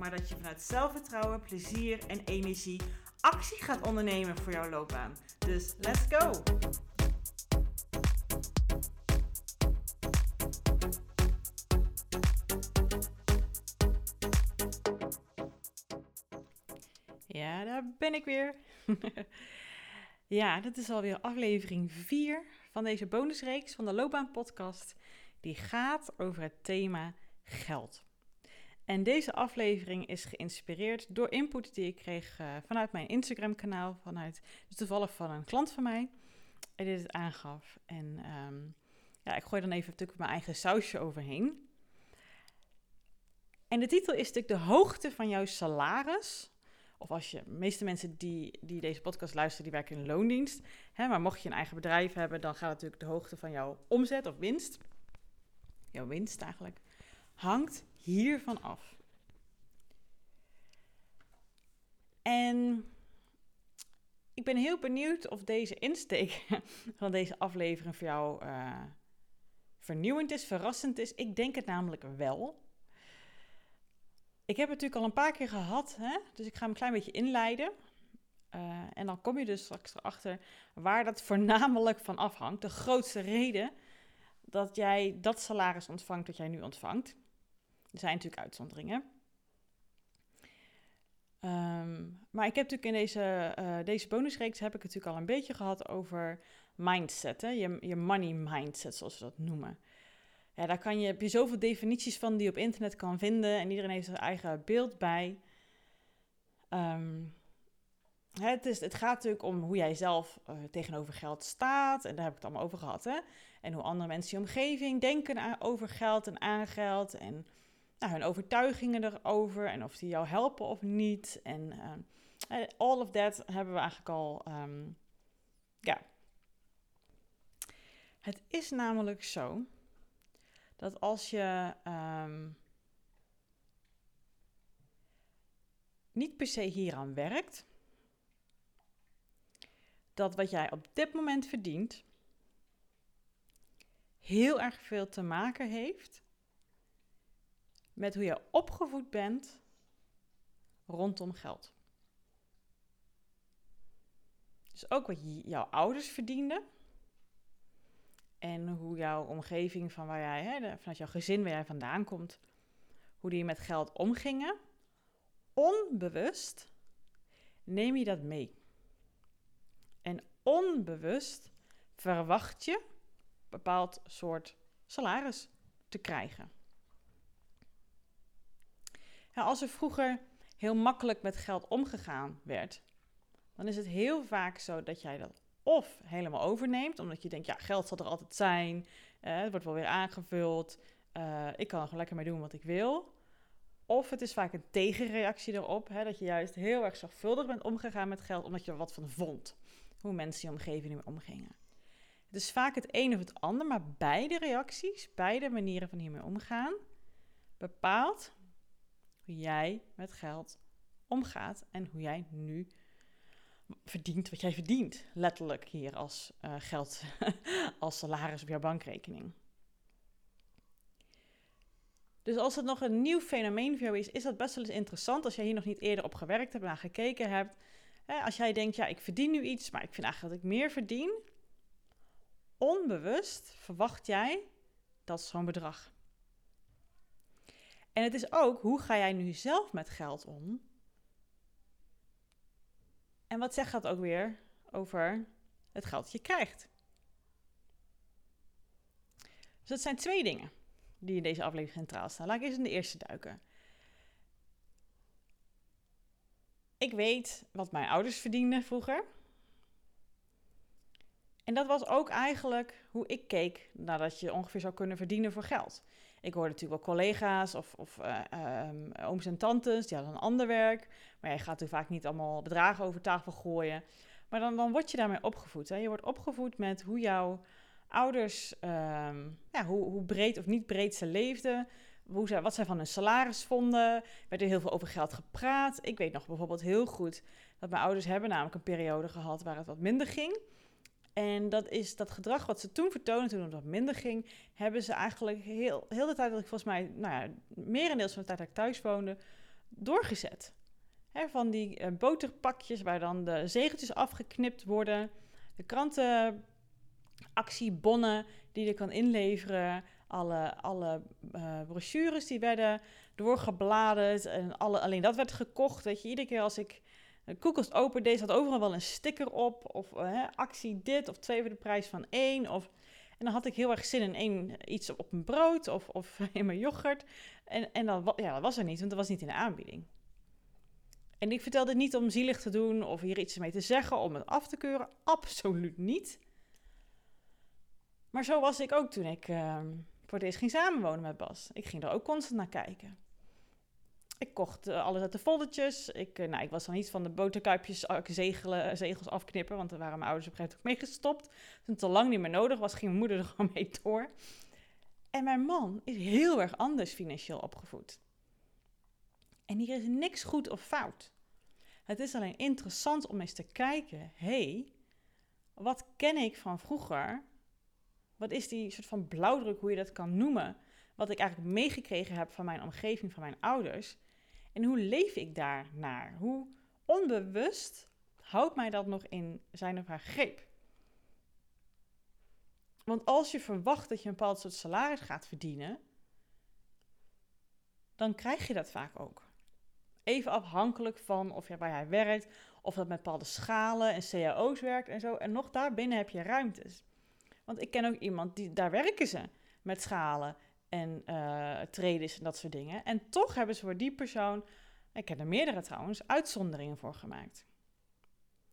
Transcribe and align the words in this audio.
maar 0.00 0.10
dat 0.10 0.28
je 0.28 0.36
vanuit 0.36 0.62
zelfvertrouwen, 0.62 1.40
plezier 1.40 1.98
en 2.06 2.20
energie 2.24 2.80
actie 3.20 3.62
gaat 3.62 3.86
ondernemen 3.86 4.36
voor 4.36 4.52
jouw 4.52 4.68
loopbaan. 4.68 5.16
Dus 5.38 5.74
let's 5.78 6.04
go! 6.08 6.42
Ja, 17.26 17.64
daar 17.64 17.94
ben 17.98 18.14
ik 18.14 18.24
weer. 18.24 18.54
ja, 20.40 20.60
dit 20.60 20.76
is 20.76 20.90
alweer 20.90 21.20
aflevering 21.20 21.92
4 21.92 22.44
van 22.70 22.84
deze 22.84 23.06
bonusreeks 23.06 23.74
van 23.74 23.84
de 23.84 23.92
Loopbaan 23.92 24.30
Podcast. 24.30 24.94
Die 25.40 25.54
gaat 25.54 26.12
over 26.16 26.42
het 26.42 26.64
thema 26.64 27.14
geld. 27.44 28.08
En 28.90 29.02
deze 29.02 29.32
aflevering 29.32 30.06
is 30.06 30.24
geïnspireerd 30.24 31.06
door 31.08 31.30
input 31.30 31.74
die 31.74 31.86
ik 31.86 31.96
kreeg 31.96 32.38
uh, 32.40 32.56
vanuit 32.66 32.92
mijn 32.92 33.08
Instagram-kanaal, 33.08 33.98
vanuit 34.02 34.42
toevallig 34.74 35.14
van 35.14 35.30
een 35.30 35.44
klant 35.44 35.72
van 35.72 35.82
mij, 35.82 36.10
die 36.74 36.86
dit 36.86 37.12
aangaf. 37.12 37.78
En 37.86 38.24
um, 38.46 38.74
ja, 39.22 39.36
ik 39.36 39.42
gooi 39.42 39.62
dan 39.62 39.70
even 39.70 39.90
natuurlijk 39.90 40.18
mijn 40.18 40.30
eigen 40.30 40.54
sausje 40.54 40.98
overheen. 40.98 41.68
En 43.68 43.80
de 43.80 43.86
titel 43.86 44.14
is 44.14 44.32
natuurlijk 44.32 44.48
de 44.48 44.72
hoogte 44.72 45.10
van 45.10 45.28
jouw 45.28 45.44
salaris 45.44 46.50
of 46.98 47.10
als 47.10 47.30
je, 47.30 47.42
de 47.44 47.50
meeste 47.50 47.84
mensen 47.84 48.16
die, 48.16 48.58
die 48.60 48.80
deze 48.80 49.00
podcast 49.00 49.34
luisteren, 49.34 49.70
die 49.70 49.80
werken 49.80 49.96
in 49.96 50.06
loondienst. 50.06 50.66
Hè, 50.92 51.08
maar 51.08 51.20
mocht 51.20 51.42
je 51.42 51.48
een 51.48 51.54
eigen 51.54 51.74
bedrijf 51.74 52.12
hebben, 52.12 52.40
dan 52.40 52.54
gaat 52.54 52.70
natuurlijk 52.70 53.00
de 53.00 53.06
hoogte 53.06 53.36
van 53.36 53.50
jouw 53.50 53.78
omzet 53.88 54.26
of 54.26 54.36
winst, 54.36 54.78
jouw 55.90 56.06
winst 56.06 56.40
eigenlijk, 56.42 56.80
hangt 57.34 57.88
hiervan 58.00 58.62
af. 58.62 58.96
En 62.22 62.84
ik 64.34 64.44
ben 64.44 64.56
heel 64.56 64.78
benieuwd 64.78 65.28
of 65.28 65.44
deze 65.44 65.74
insteek 65.74 66.46
van 67.00 67.10
deze 67.10 67.38
aflevering 67.38 67.96
voor 67.96 68.06
jou 68.06 68.44
uh, 68.44 68.82
vernieuwend 69.78 70.30
is, 70.30 70.44
verrassend 70.44 70.98
is. 70.98 71.14
Ik 71.14 71.36
denk 71.36 71.54
het 71.54 71.66
namelijk 71.66 72.02
wel. 72.16 72.62
Ik 74.44 74.56
heb 74.56 74.68
het 74.68 74.80
natuurlijk 74.80 74.94
al 74.94 75.04
een 75.04 75.24
paar 75.24 75.32
keer 75.32 75.48
gehad, 75.48 75.96
hè? 75.96 76.18
dus 76.34 76.46
ik 76.46 76.54
ga 76.54 76.60
hem 76.60 76.68
een 76.68 76.76
klein 76.76 76.92
beetje 76.92 77.10
inleiden. 77.10 77.72
Uh, 78.54 78.82
en 78.92 79.06
dan 79.06 79.20
kom 79.20 79.38
je 79.38 79.44
dus 79.44 79.64
straks 79.64 79.94
erachter 79.94 80.40
waar 80.74 81.04
dat 81.04 81.22
voornamelijk 81.22 82.00
van 82.00 82.16
afhangt. 82.16 82.62
De 82.62 82.70
grootste 82.70 83.20
reden 83.20 83.70
dat 84.40 84.76
jij 84.76 85.18
dat 85.20 85.40
salaris 85.40 85.88
ontvangt 85.88 86.26
dat 86.26 86.36
jij 86.36 86.48
nu 86.48 86.60
ontvangt. 86.60 87.16
Er 87.92 87.98
zijn 87.98 88.14
natuurlijk 88.14 88.42
uitzonderingen. 88.42 89.04
Um, 91.40 92.26
maar 92.30 92.46
ik 92.46 92.54
heb 92.54 92.70
natuurlijk 92.70 92.84
in 92.84 92.92
deze, 92.92 93.54
uh, 93.58 93.78
deze 93.84 94.08
bonusreeks 94.08 94.58
heb 94.58 94.74
ik 94.74 94.82
het 94.82 94.94
natuurlijk 94.94 95.14
al 95.14 95.20
een 95.20 95.36
beetje 95.36 95.54
gehad 95.54 95.88
over 95.88 96.40
mindset. 96.74 97.40
Hè? 97.40 97.48
Je, 97.48 97.76
je 97.80 97.96
money 97.96 98.32
mindset, 98.32 98.94
zoals 98.94 99.18
we 99.18 99.24
dat 99.24 99.38
noemen 99.38 99.78
ja, 100.60 100.66
daar 100.66 100.78
kan 100.78 101.00
je, 101.00 101.06
heb 101.06 101.20
je 101.20 101.28
zoveel 101.28 101.58
definities 101.58 102.18
van 102.18 102.36
die 102.36 102.42
je 102.42 102.50
op 102.50 102.56
internet 102.56 102.96
kan 102.96 103.18
vinden. 103.18 103.58
En 103.58 103.70
iedereen 103.70 103.90
heeft 103.90 104.04
zijn 104.04 104.16
eigen 104.16 104.62
beeld 104.64 104.98
bij. 104.98 105.38
Um, 106.68 107.34
het, 108.40 108.66
is, 108.66 108.80
het 108.80 108.94
gaat 108.94 109.14
natuurlijk 109.14 109.42
om 109.42 109.60
hoe 109.60 109.76
jij 109.76 109.94
zelf 109.94 110.40
uh, 110.50 110.56
tegenover 110.70 111.12
geld 111.12 111.44
staat. 111.44 112.04
En 112.04 112.14
daar 112.14 112.24
heb 112.24 112.32
ik 112.32 112.38
het 112.38 112.50
allemaal 112.50 112.66
over 112.66 112.78
gehad. 112.78 113.04
Hè? 113.04 113.18
En 113.60 113.72
hoe 113.72 113.82
andere 113.82 114.08
mensen 114.08 114.38
je 114.38 114.44
omgeving 114.44 115.00
denken 115.00 115.60
over 115.60 115.88
geld 115.88 116.26
en 116.26 116.40
aan 116.40 116.66
geld. 116.66 117.14
En 117.14 117.46
nou, 118.00 118.12
hun 118.12 118.22
overtuigingen 118.22 119.04
erover. 119.04 119.66
En 119.66 119.84
of 119.84 119.96
die 119.96 120.08
jou 120.08 120.26
helpen 120.26 120.66
of 120.66 120.82
niet. 120.82 121.40
En 121.42 121.72
uh, 122.50 122.66
all 122.76 122.98
of 122.98 123.10
that 123.10 123.42
hebben 123.46 123.74
we 123.74 123.80
eigenlijk 123.80 124.08
al. 124.08 124.44
Um, 124.48 124.96
ja. 125.80 126.02
Het 128.20 128.42
is 128.48 128.70
namelijk 128.70 129.24
zo 129.24 129.64
dat 130.76 131.00
als 131.00 131.30
je 131.30 131.74
um, 131.84 132.56
niet 136.12 136.36
per 136.36 136.46
se 136.46 136.60
hieraan 136.60 137.14
werkt, 137.14 137.66
dat 140.14 140.34
wat 140.34 140.50
jij 140.50 140.70
op 140.70 140.86
dit 140.92 141.12
moment 141.12 141.46
verdient 141.46 142.04
heel 144.20 144.60
erg 144.60 144.80
veel 144.80 145.08
te 145.08 145.22
maken 145.22 145.68
heeft 145.68 146.22
met 148.00 148.14
hoe 148.14 148.24
je 148.24 148.40
opgevoed 148.50 149.10
bent 149.10 149.60
rondom 150.86 151.32
geld. 151.32 151.72
Dus 154.72 154.90
ook 154.90 155.06
wat 155.06 155.18
jouw 155.44 155.64
ouders 155.64 156.08
verdienden 156.08 156.62
en 158.38 158.68
hoe 158.68 158.96
jouw 158.96 159.24
omgeving 159.24 159.92
van 159.92 160.06
waar 160.06 160.20
jij, 160.20 160.44
hè, 160.44 160.78
vanuit 160.78 160.98
jouw 160.98 161.06
gezin 161.06 161.42
waar 161.42 161.52
jij 161.52 161.64
vandaan 161.64 162.04
komt, 162.04 162.40
hoe 163.18 163.30
die 163.30 163.44
met 163.44 163.58
geld 163.58 163.92
omgingen, 163.92 164.58
onbewust 165.54 166.70
neem 167.64 167.96
je 167.96 168.04
dat 168.04 168.22
mee. 168.22 168.54
En 170.02 170.24
onbewust 170.42 171.52
verwacht 171.94 172.64
je 172.64 172.72
een 172.72 173.48
bepaald 173.48 174.00
soort 174.06 174.56
salaris 174.86 175.48
te 175.88 175.98
krijgen. 175.98 176.58
Als 179.34 179.62
er 179.62 179.68
vroeger 179.68 180.20
heel 180.56 180.74
makkelijk 180.74 181.22
met 181.22 181.36
geld 181.36 181.68
omgegaan 181.68 182.40
werd, 182.42 182.82
dan 183.54 183.68
is 183.68 183.76
het 183.76 183.86
heel 183.86 184.24
vaak 184.24 184.58
zo 184.58 184.82
dat 184.82 185.02
jij 185.02 185.18
dat 185.18 185.42
of 185.62 186.00
helemaal 186.04 186.42
overneemt, 186.42 186.98
omdat 186.98 187.22
je 187.22 187.28
denkt, 187.28 187.46
ja, 187.46 187.54
geld 187.54 187.88
zal 187.88 187.98
er 187.98 188.04
altijd 188.04 188.34
zijn, 188.34 188.76
uh, 188.76 189.40
het 189.40 189.50
wordt 189.50 189.64
wel 189.64 189.74
weer 189.74 189.86
aangevuld, 189.86 190.78
uh, 191.16 191.48
ik 191.56 191.68
kan 191.68 191.78
er 191.78 191.84
gewoon 191.84 191.98
lekker 191.98 192.16
mee 192.16 192.24
doen 192.24 192.40
wat 192.40 192.52
ik 192.52 192.62
wil. 192.62 193.12
Of 193.86 194.10
het 194.10 194.20
is 194.20 194.32
vaak 194.32 194.52
een 194.52 194.64
tegenreactie 194.70 195.54
erop, 195.54 195.88
hè, 195.88 196.04
dat 196.04 196.18
je 196.18 196.24
juist 196.24 196.54
heel 196.54 196.84
erg 196.84 196.96
zorgvuldig 196.96 197.46
bent 197.46 197.62
omgegaan 197.62 198.08
met 198.08 198.20
geld, 198.20 198.44
omdat 198.44 198.64
je 198.64 198.70
er 198.70 198.76
wat 198.76 198.94
van 198.94 199.08
vond, 199.08 199.56
hoe 200.00 200.12
mensen 200.12 200.42
in 200.42 200.48
je 200.48 200.54
omgeving 200.54 200.90
ermee 200.92 201.06
omgingen. 201.06 201.56
Het 202.26 202.40
is 202.40 202.52
vaak 202.52 202.74
het 202.74 202.86
een 202.90 203.12
of 203.12 203.18
het 203.18 203.40
ander, 203.40 203.66
maar 203.66 203.82
beide 203.98 204.38
reacties, 204.38 205.14
beide 205.14 205.50
manieren 205.50 205.88
van 205.88 205.98
hiermee 205.98 206.24
omgaan, 206.24 206.74
bepaalt 207.58 208.32
hoe 209.30 209.38
jij 209.38 209.82
met 209.94 210.12
geld 210.12 210.58
omgaat 211.06 211.64
en 211.70 211.86
hoe 211.86 212.00
jij 212.00 212.26
nu 212.30 212.66
verdient 213.84 214.30
wat 214.30 214.40
jij 214.40 214.52
verdient. 214.52 215.04
Letterlijk 215.14 215.68
hier 215.68 215.96
als 215.96 216.32
uh, 216.42 216.54
geld, 216.58 217.02
als 217.78 217.98
salaris 217.98 218.42
op 218.42 218.48
jouw 218.48 218.58
bankrekening. 218.58 219.32
Dus 222.22 222.36
als 222.36 222.56
het 222.56 222.64
nog 222.64 222.80
een 222.80 223.02
nieuw 223.02 223.20
fenomeen 223.20 223.72
voor 223.72 223.86
jou 223.86 223.98
is, 223.98 224.08
is 224.08 224.22
dat 224.22 224.36
best 224.36 224.54
wel 224.54 224.64
eens 224.64 224.74
interessant 224.74 225.24
als 225.24 225.34
jij 225.34 225.44
hier 225.44 225.54
nog 225.54 225.64
niet 225.64 225.80
eerder 225.80 226.04
op 226.04 226.14
gewerkt 226.14 226.52
hebt, 226.52 226.64
naar 226.64 226.76
gekeken 226.76 227.30
hebt. 227.30 227.56
Als 228.06 228.36
jij 228.36 228.52
denkt, 228.52 228.76
ja, 228.76 228.86
ik 228.86 229.00
verdien 229.00 229.30
nu 229.30 229.42
iets, 229.42 229.70
maar 229.70 229.82
ik 229.82 229.94
vind 229.94 230.06
eigenlijk 230.06 230.34
dat 230.34 230.44
ik 230.44 230.50
meer 230.58 230.70
verdien. 230.70 231.22
Onbewust 232.58 233.50
verwacht 233.50 234.06
jij 234.06 234.42
dat 235.04 235.22
zo'n 235.22 235.44
bedrag. 235.44 235.92
En 237.92 238.02
het 238.02 238.14
is 238.14 238.32
ook, 238.32 238.60
hoe 238.60 238.80
ga 238.80 238.96
jij 238.96 239.12
nu 239.12 239.32
zelf 239.32 239.72
met 239.72 239.90
geld 239.90 240.24
om? 240.24 240.60
En 243.26 243.38
wat 243.38 243.54
zegt 243.54 243.72
dat 243.72 243.86
ook 243.86 244.00
weer 244.00 244.40
over 244.70 245.26
het 245.72 245.84
geld 245.84 246.02
dat 246.02 246.12
je 246.12 246.18
krijgt? 246.18 246.68
Dus 249.60 249.68
dat 249.68 249.80
zijn 249.80 249.96
twee 249.96 250.22
dingen 250.22 250.50
die 250.98 251.16
in 251.16 251.22
deze 251.22 251.42
aflevering 251.42 251.72
centraal 251.72 252.08
staan. 252.08 252.26
Laat 252.26 252.36
ik 252.36 252.42
eens 252.42 252.56
in 252.56 252.62
de 252.62 252.70
eerste 252.70 252.98
duiken. 252.98 253.42
Ik 256.78 256.92
weet 256.92 257.44
wat 257.50 257.72
mijn 257.72 257.88
ouders 257.88 258.18
verdienden 258.18 258.62
vroeger. 258.62 259.04
En 261.44 261.54
dat 261.54 261.66
was 261.66 261.86
ook 261.86 262.08
eigenlijk 262.08 262.84
hoe 262.90 263.06
ik 263.06 263.28
keek 263.28 263.70
nadat 263.72 264.20
je 264.20 264.32
ongeveer 264.32 264.60
zou 264.60 264.74
kunnen 264.74 264.96
verdienen 264.96 265.32
voor 265.32 265.42
geld. 265.42 265.82
Ik 266.20 266.34
hoorde 266.34 266.50
natuurlijk 266.50 266.84
wel 266.84 266.94
collega's 266.94 267.54
of, 267.54 267.74
of 267.74 267.98
uh, 267.98 268.20
um, 268.68 268.92
ooms 268.92 269.26
en 269.26 269.36
tantes, 269.36 269.86
die 269.86 269.96
hadden 269.96 270.14
een 270.14 270.20
ander 270.20 270.46
werk. 270.46 270.88
Maar 271.20 271.30
je 271.30 271.38
gaat 271.38 271.46
natuurlijk 271.46 271.82
vaak 271.82 271.88
niet 271.88 272.06
allemaal 272.06 272.42
bedragen 272.42 272.84
over 272.84 273.00
tafel 273.00 273.32
gooien. 273.32 273.84
Maar 274.28 274.40
dan, 274.40 274.56
dan 274.56 274.72
word 274.72 274.90
je 274.90 274.96
daarmee 274.96 275.22
opgevoed. 275.22 275.68
Hè? 275.68 275.76
Je 275.76 275.88
wordt 275.88 276.04
opgevoed 276.04 276.58
met 276.58 276.82
hoe 276.82 277.00
jouw 277.00 277.40
ouders, 277.88 278.54
um, 278.60 279.38
ja, 279.52 279.64
hoe, 279.66 279.84
hoe 279.84 280.04
breed 280.04 280.38
of 280.38 280.46
niet 280.46 280.66
breed 280.66 280.94
ze 280.94 281.06
leefden. 281.06 281.68
Hoe 282.06 282.28
zij, 282.28 282.42
wat 282.42 282.54
zij 282.54 282.64
van 282.64 282.76
hun 282.76 282.86
salaris 282.86 283.44
vonden. 283.44 283.94
Er 283.94 284.02
werd 284.28 284.42
er 284.42 284.48
heel 284.48 284.60
veel 284.60 284.72
over 284.72 284.88
geld 284.88 285.12
gepraat. 285.12 285.78
Ik 285.80 285.98
weet 285.98 286.12
nog 286.12 286.26
bijvoorbeeld 286.26 286.60
heel 286.60 286.86
goed 286.86 287.22
dat 287.58 287.70
mijn 287.70 287.82
ouders 287.82 288.04
hebben 288.04 288.28
namelijk 288.28 288.54
een 288.54 288.62
periode 288.62 289.08
gehad 289.08 289.42
waar 289.42 289.56
het 289.56 289.66
wat 289.66 289.78
minder 289.78 290.06
ging. 290.06 290.38
En 291.12 291.48
dat 291.48 291.68
is 291.68 291.96
dat 291.96 292.10
gedrag 292.10 292.46
wat 292.46 292.60
ze 292.60 292.72
toen 292.72 292.90
vertoonden, 292.90 293.28
toen 293.28 293.42
het 293.42 293.52
wat 293.52 293.64
minder 293.64 293.94
ging, 293.94 294.26
hebben 294.54 294.82
ze 294.82 294.92
eigenlijk 294.92 295.38
heel, 295.38 295.86
heel 295.88 296.06
de 296.06 296.14
tijd 296.14 296.30
dat 296.30 296.40
ik 296.40 296.46
volgens 296.46 296.70
mij, 296.70 296.90
nou 296.94 297.14
ja, 297.14 297.28
merendeels 297.48 298.12
van 298.12 298.22
de 298.22 298.28
tijd 298.28 298.38
dat 298.38 298.48
ik 298.48 298.54
thuis 298.54 298.80
woonde, 298.80 299.16
doorgezet. 299.68 300.52
van 301.12 301.50
die 301.50 301.80
uh, 301.80 301.86
boterpakjes 301.98 302.82
waar 302.82 302.98
dan 302.98 303.24
de 303.24 303.46
zegeltjes 303.46 303.94
afgeknipt 303.94 304.64
worden, 304.64 305.10
de 305.56 305.62
krantenactiebonnen 305.62 308.26
die 308.52 308.64
je 308.64 308.74
kan 308.74 308.90
inleveren, 308.90 309.84
alle, 310.06 310.56
alle 310.56 311.02
uh, 311.32 311.60
brochures 311.66 312.26
die 312.26 312.38
werden 312.38 312.80
doorgebladerd 313.14 314.24
en 314.24 314.56
alle, 314.56 314.80
alleen 314.80 315.02
dat 315.02 315.16
werd 315.16 315.32
gekocht. 315.32 315.84
Weet 315.84 316.02
je, 316.02 316.08
iedere 316.08 316.26
keer 316.26 316.40
als 316.40 316.58
ik 316.58 316.82
de 317.30 317.38
koelkast 317.38 317.72
open 317.72 318.02
deze 318.02 318.26
had 318.26 318.36
overal 318.36 318.60
wel 318.60 318.74
een 318.74 318.80
sticker 318.80 319.30
op. 319.30 319.74
Of 319.74 319.92
uh, 319.96 320.26
actie 320.34 320.82
dit, 320.82 321.08
of 321.08 321.18
twee 321.18 321.40
voor 321.40 321.48
de 321.48 321.54
prijs 321.54 321.86
van 321.86 322.06
één. 322.10 322.48
Of, 322.48 322.70
en 323.18 323.24
dan 323.24 323.34
had 323.34 323.46
ik 323.46 323.54
heel 323.54 323.70
erg 323.70 323.84
zin 323.84 324.02
in 324.02 324.14
één, 324.14 324.72
iets 324.72 324.90
op 324.90 325.12
mijn 325.12 325.24
brood 325.24 325.68
of, 325.68 325.88
of 325.88 326.20
in 326.32 326.46
mijn 326.46 326.58
yoghurt. 326.58 327.04
En, 327.44 327.72
en 327.72 327.86
dat, 327.86 328.12
ja, 328.16 328.32
dat 328.32 328.42
was 328.42 328.58
er 328.58 328.64
niet, 328.64 328.78
want 328.78 328.90
dat 328.90 328.98
was 328.98 329.08
niet 329.08 329.20
in 329.20 329.26
de 329.26 329.32
aanbieding. 329.32 329.84
En 331.18 331.32
ik 331.32 331.40
vertelde 331.40 331.74
niet 331.74 331.96
om 331.96 332.10
zielig 332.10 332.40
te 332.40 332.50
doen 332.50 332.82
of 332.82 333.00
hier 333.00 333.18
iets 333.18 333.38
mee 333.38 333.50
te 333.50 333.60
zeggen, 333.60 333.96
om 333.98 334.14
het 334.14 334.26
af 334.26 334.48
te 334.48 334.56
keuren. 334.56 334.88
Absoluut 335.04 335.78
niet. 335.78 336.18
Maar 338.10 338.24
zo 338.24 338.40
was 338.40 338.60
ik 338.60 338.72
ook 338.72 338.90
toen 338.90 339.04
ik 339.04 339.28
uh, 339.28 339.60
voor 340.06 340.18
het 340.18 340.36
ging 340.36 340.50
samenwonen 340.50 341.00
met 341.00 341.16
Bas. 341.16 341.50
Ik 341.52 341.66
ging 341.66 341.82
er 341.82 341.90
ook 341.90 342.04
constant 342.04 342.36
naar 342.36 342.64
kijken. 342.64 342.98
Ik 344.20 344.34
kocht 344.34 344.68
uh, 344.68 344.84
alles 344.84 345.02
uit 345.02 345.12
de 345.12 345.18
foldertjes. 345.18 345.88
Ik, 345.88 346.18
uh, 346.18 346.28
nou, 346.28 346.42
ik 346.42 346.50
was 346.50 346.64
dan 346.64 346.74
niet 346.74 346.90
van 346.90 347.02
de 347.02 347.08
boterkuipjes 347.08 347.86
zegelen, 348.04 348.76
zegels 348.76 349.08
afknippen, 349.08 349.56
want 349.56 349.70
daar 349.70 349.78
waren 349.78 349.98
mijn 349.98 350.10
ouders 350.10 350.32
op 350.32 350.38
een 350.38 350.44
moment 350.44 350.64
mee 350.64 350.76
gestopt. 350.76 351.24
Toen 351.64 351.74
het 351.74 351.82
al 351.82 351.90
lang 351.90 352.08
niet 352.10 352.20
meer 352.20 352.30
nodig 352.30 352.58
was, 352.58 352.72
ging 352.72 352.84
mijn 352.84 352.98
moeder 352.98 353.18
er 353.18 353.24
gewoon 353.34 353.50
mee 353.54 353.70
door. 353.82 354.10
En 355.10 355.24
mijn 355.24 355.40
man 355.40 355.80
is 355.84 355.96
heel 355.96 356.40
erg 356.40 356.56
anders 356.56 356.92
financieel 356.92 357.38
opgevoed. 357.38 358.00
En 359.44 359.58
hier 359.58 359.76
is 359.76 359.86
niks 359.86 360.24
goed 360.24 360.48
of 360.48 360.60
fout. 360.60 361.12
Het 361.84 361.98
is 361.98 362.14
alleen 362.14 362.36
interessant 362.36 363.06
om 363.06 363.20
eens 363.20 363.32
te 363.32 363.46
kijken, 363.52 364.12
hey, 364.14 364.72
wat 365.54 365.86
ken 365.96 366.16
ik 366.16 366.36
van 366.36 366.58
vroeger? 366.58 367.22
Wat 368.16 368.30
is 368.30 368.48
die 368.48 368.70
soort 368.70 368.86
van 368.86 369.08
blauwdruk, 369.08 369.60
hoe 369.60 369.70
je 369.70 369.76
dat 369.76 369.92
kan 369.92 370.16
noemen? 370.16 370.56
Wat 370.94 371.10
ik 371.10 371.18
eigenlijk 371.18 371.50
meegekregen 371.50 372.14
heb 372.14 372.32
van 372.32 372.44
mijn 372.44 372.62
omgeving, 372.62 373.12
van 373.12 373.22
mijn 373.22 373.40
ouders. 373.40 373.96
En 374.60 374.66
hoe 374.66 374.78
leef 374.78 375.16
ik 375.16 375.34
daar 375.34 375.66
naar? 375.72 376.14
Hoe 376.18 376.46
onbewust 376.84 377.88
houdt 378.20 378.56
mij 378.56 378.70
dat 378.70 378.86
nog 378.86 379.06
in 379.06 379.42
zijn 379.50 379.78
of 379.78 379.86
haar 379.86 380.00
greep? 380.00 380.48
Want 382.84 383.04
als 383.04 383.30
je 383.30 383.40
verwacht 383.40 383.88
dat 383.88 384.02
je 384.02 384.08
een 384.08 384.14
bepaald 384.14 384.38
soort 384.38 384.54
salaris 384.54 385.00
gaat 385.00 385.26
verdienen, 385.26 385.78
dan 387.94 388.14
krijg 388.14 388.46
je 388.46 388.54
dat 388.54 388.70
vaak 388.70 389.00
ook. 389.00 389.28
Even 390.02 390.32
afhankelijk 390.32 390.98
van 390.98 391.30
of 391.30 391.48
je 391.48 391.56
waar 391.56 391.70
jij 391.70 391.88
werkt, 391.88 392.34
of 392.62 392.74
dat 392.74 392.88
met 392.88 393.02
bepaalde 393.02 393.24
schalen 393.24 393.94
en 393.94 394.02
cao's 394.10 394.60
werkt 394.60 394.88
en 394.88 395.00
zo. 395.00 395.16
En 395.16 395.32
nog 395.32 395.50
daarbinnen 395.50 395.98
heb 395.98 396.08
je 396.08 396.22
ruimtes. 396.22 396.82
Want 397.44 397.60
ik 397.60 397.70
ken 397.70 397.84
ook 397.84 397.98
iemand 397.98 398.36
die 398.36 398.52
daar 398.52 398.70
werken 398.70 399.06
ze 399.06 399.28
met 399.62 399.82
schalen 399.82 400.36
en 400.70 401.02
uh, 401.06 401.60
traders 401.60 402.18
en 402.18 402.24
dat 402.24 402.36
soort 402.36 402.52
dingen. 402.52 402.84
En 402.84 403.08
toch 403.08 403.34
hebben 403.34 403.54
ze 403.54 403.60
voor 403.60 403.76
die 403.76 403.92
persoon, 403.92 404.44
ik 404.92 405.08
heb 405.08 405.18
er 405.18 405.26
meerdere 405.26 405.60
trouwens, 405.60 406.06
uitzonderingen 406.06 406.76
voor 406.76 406.94
gemaakt. 406.94 407.46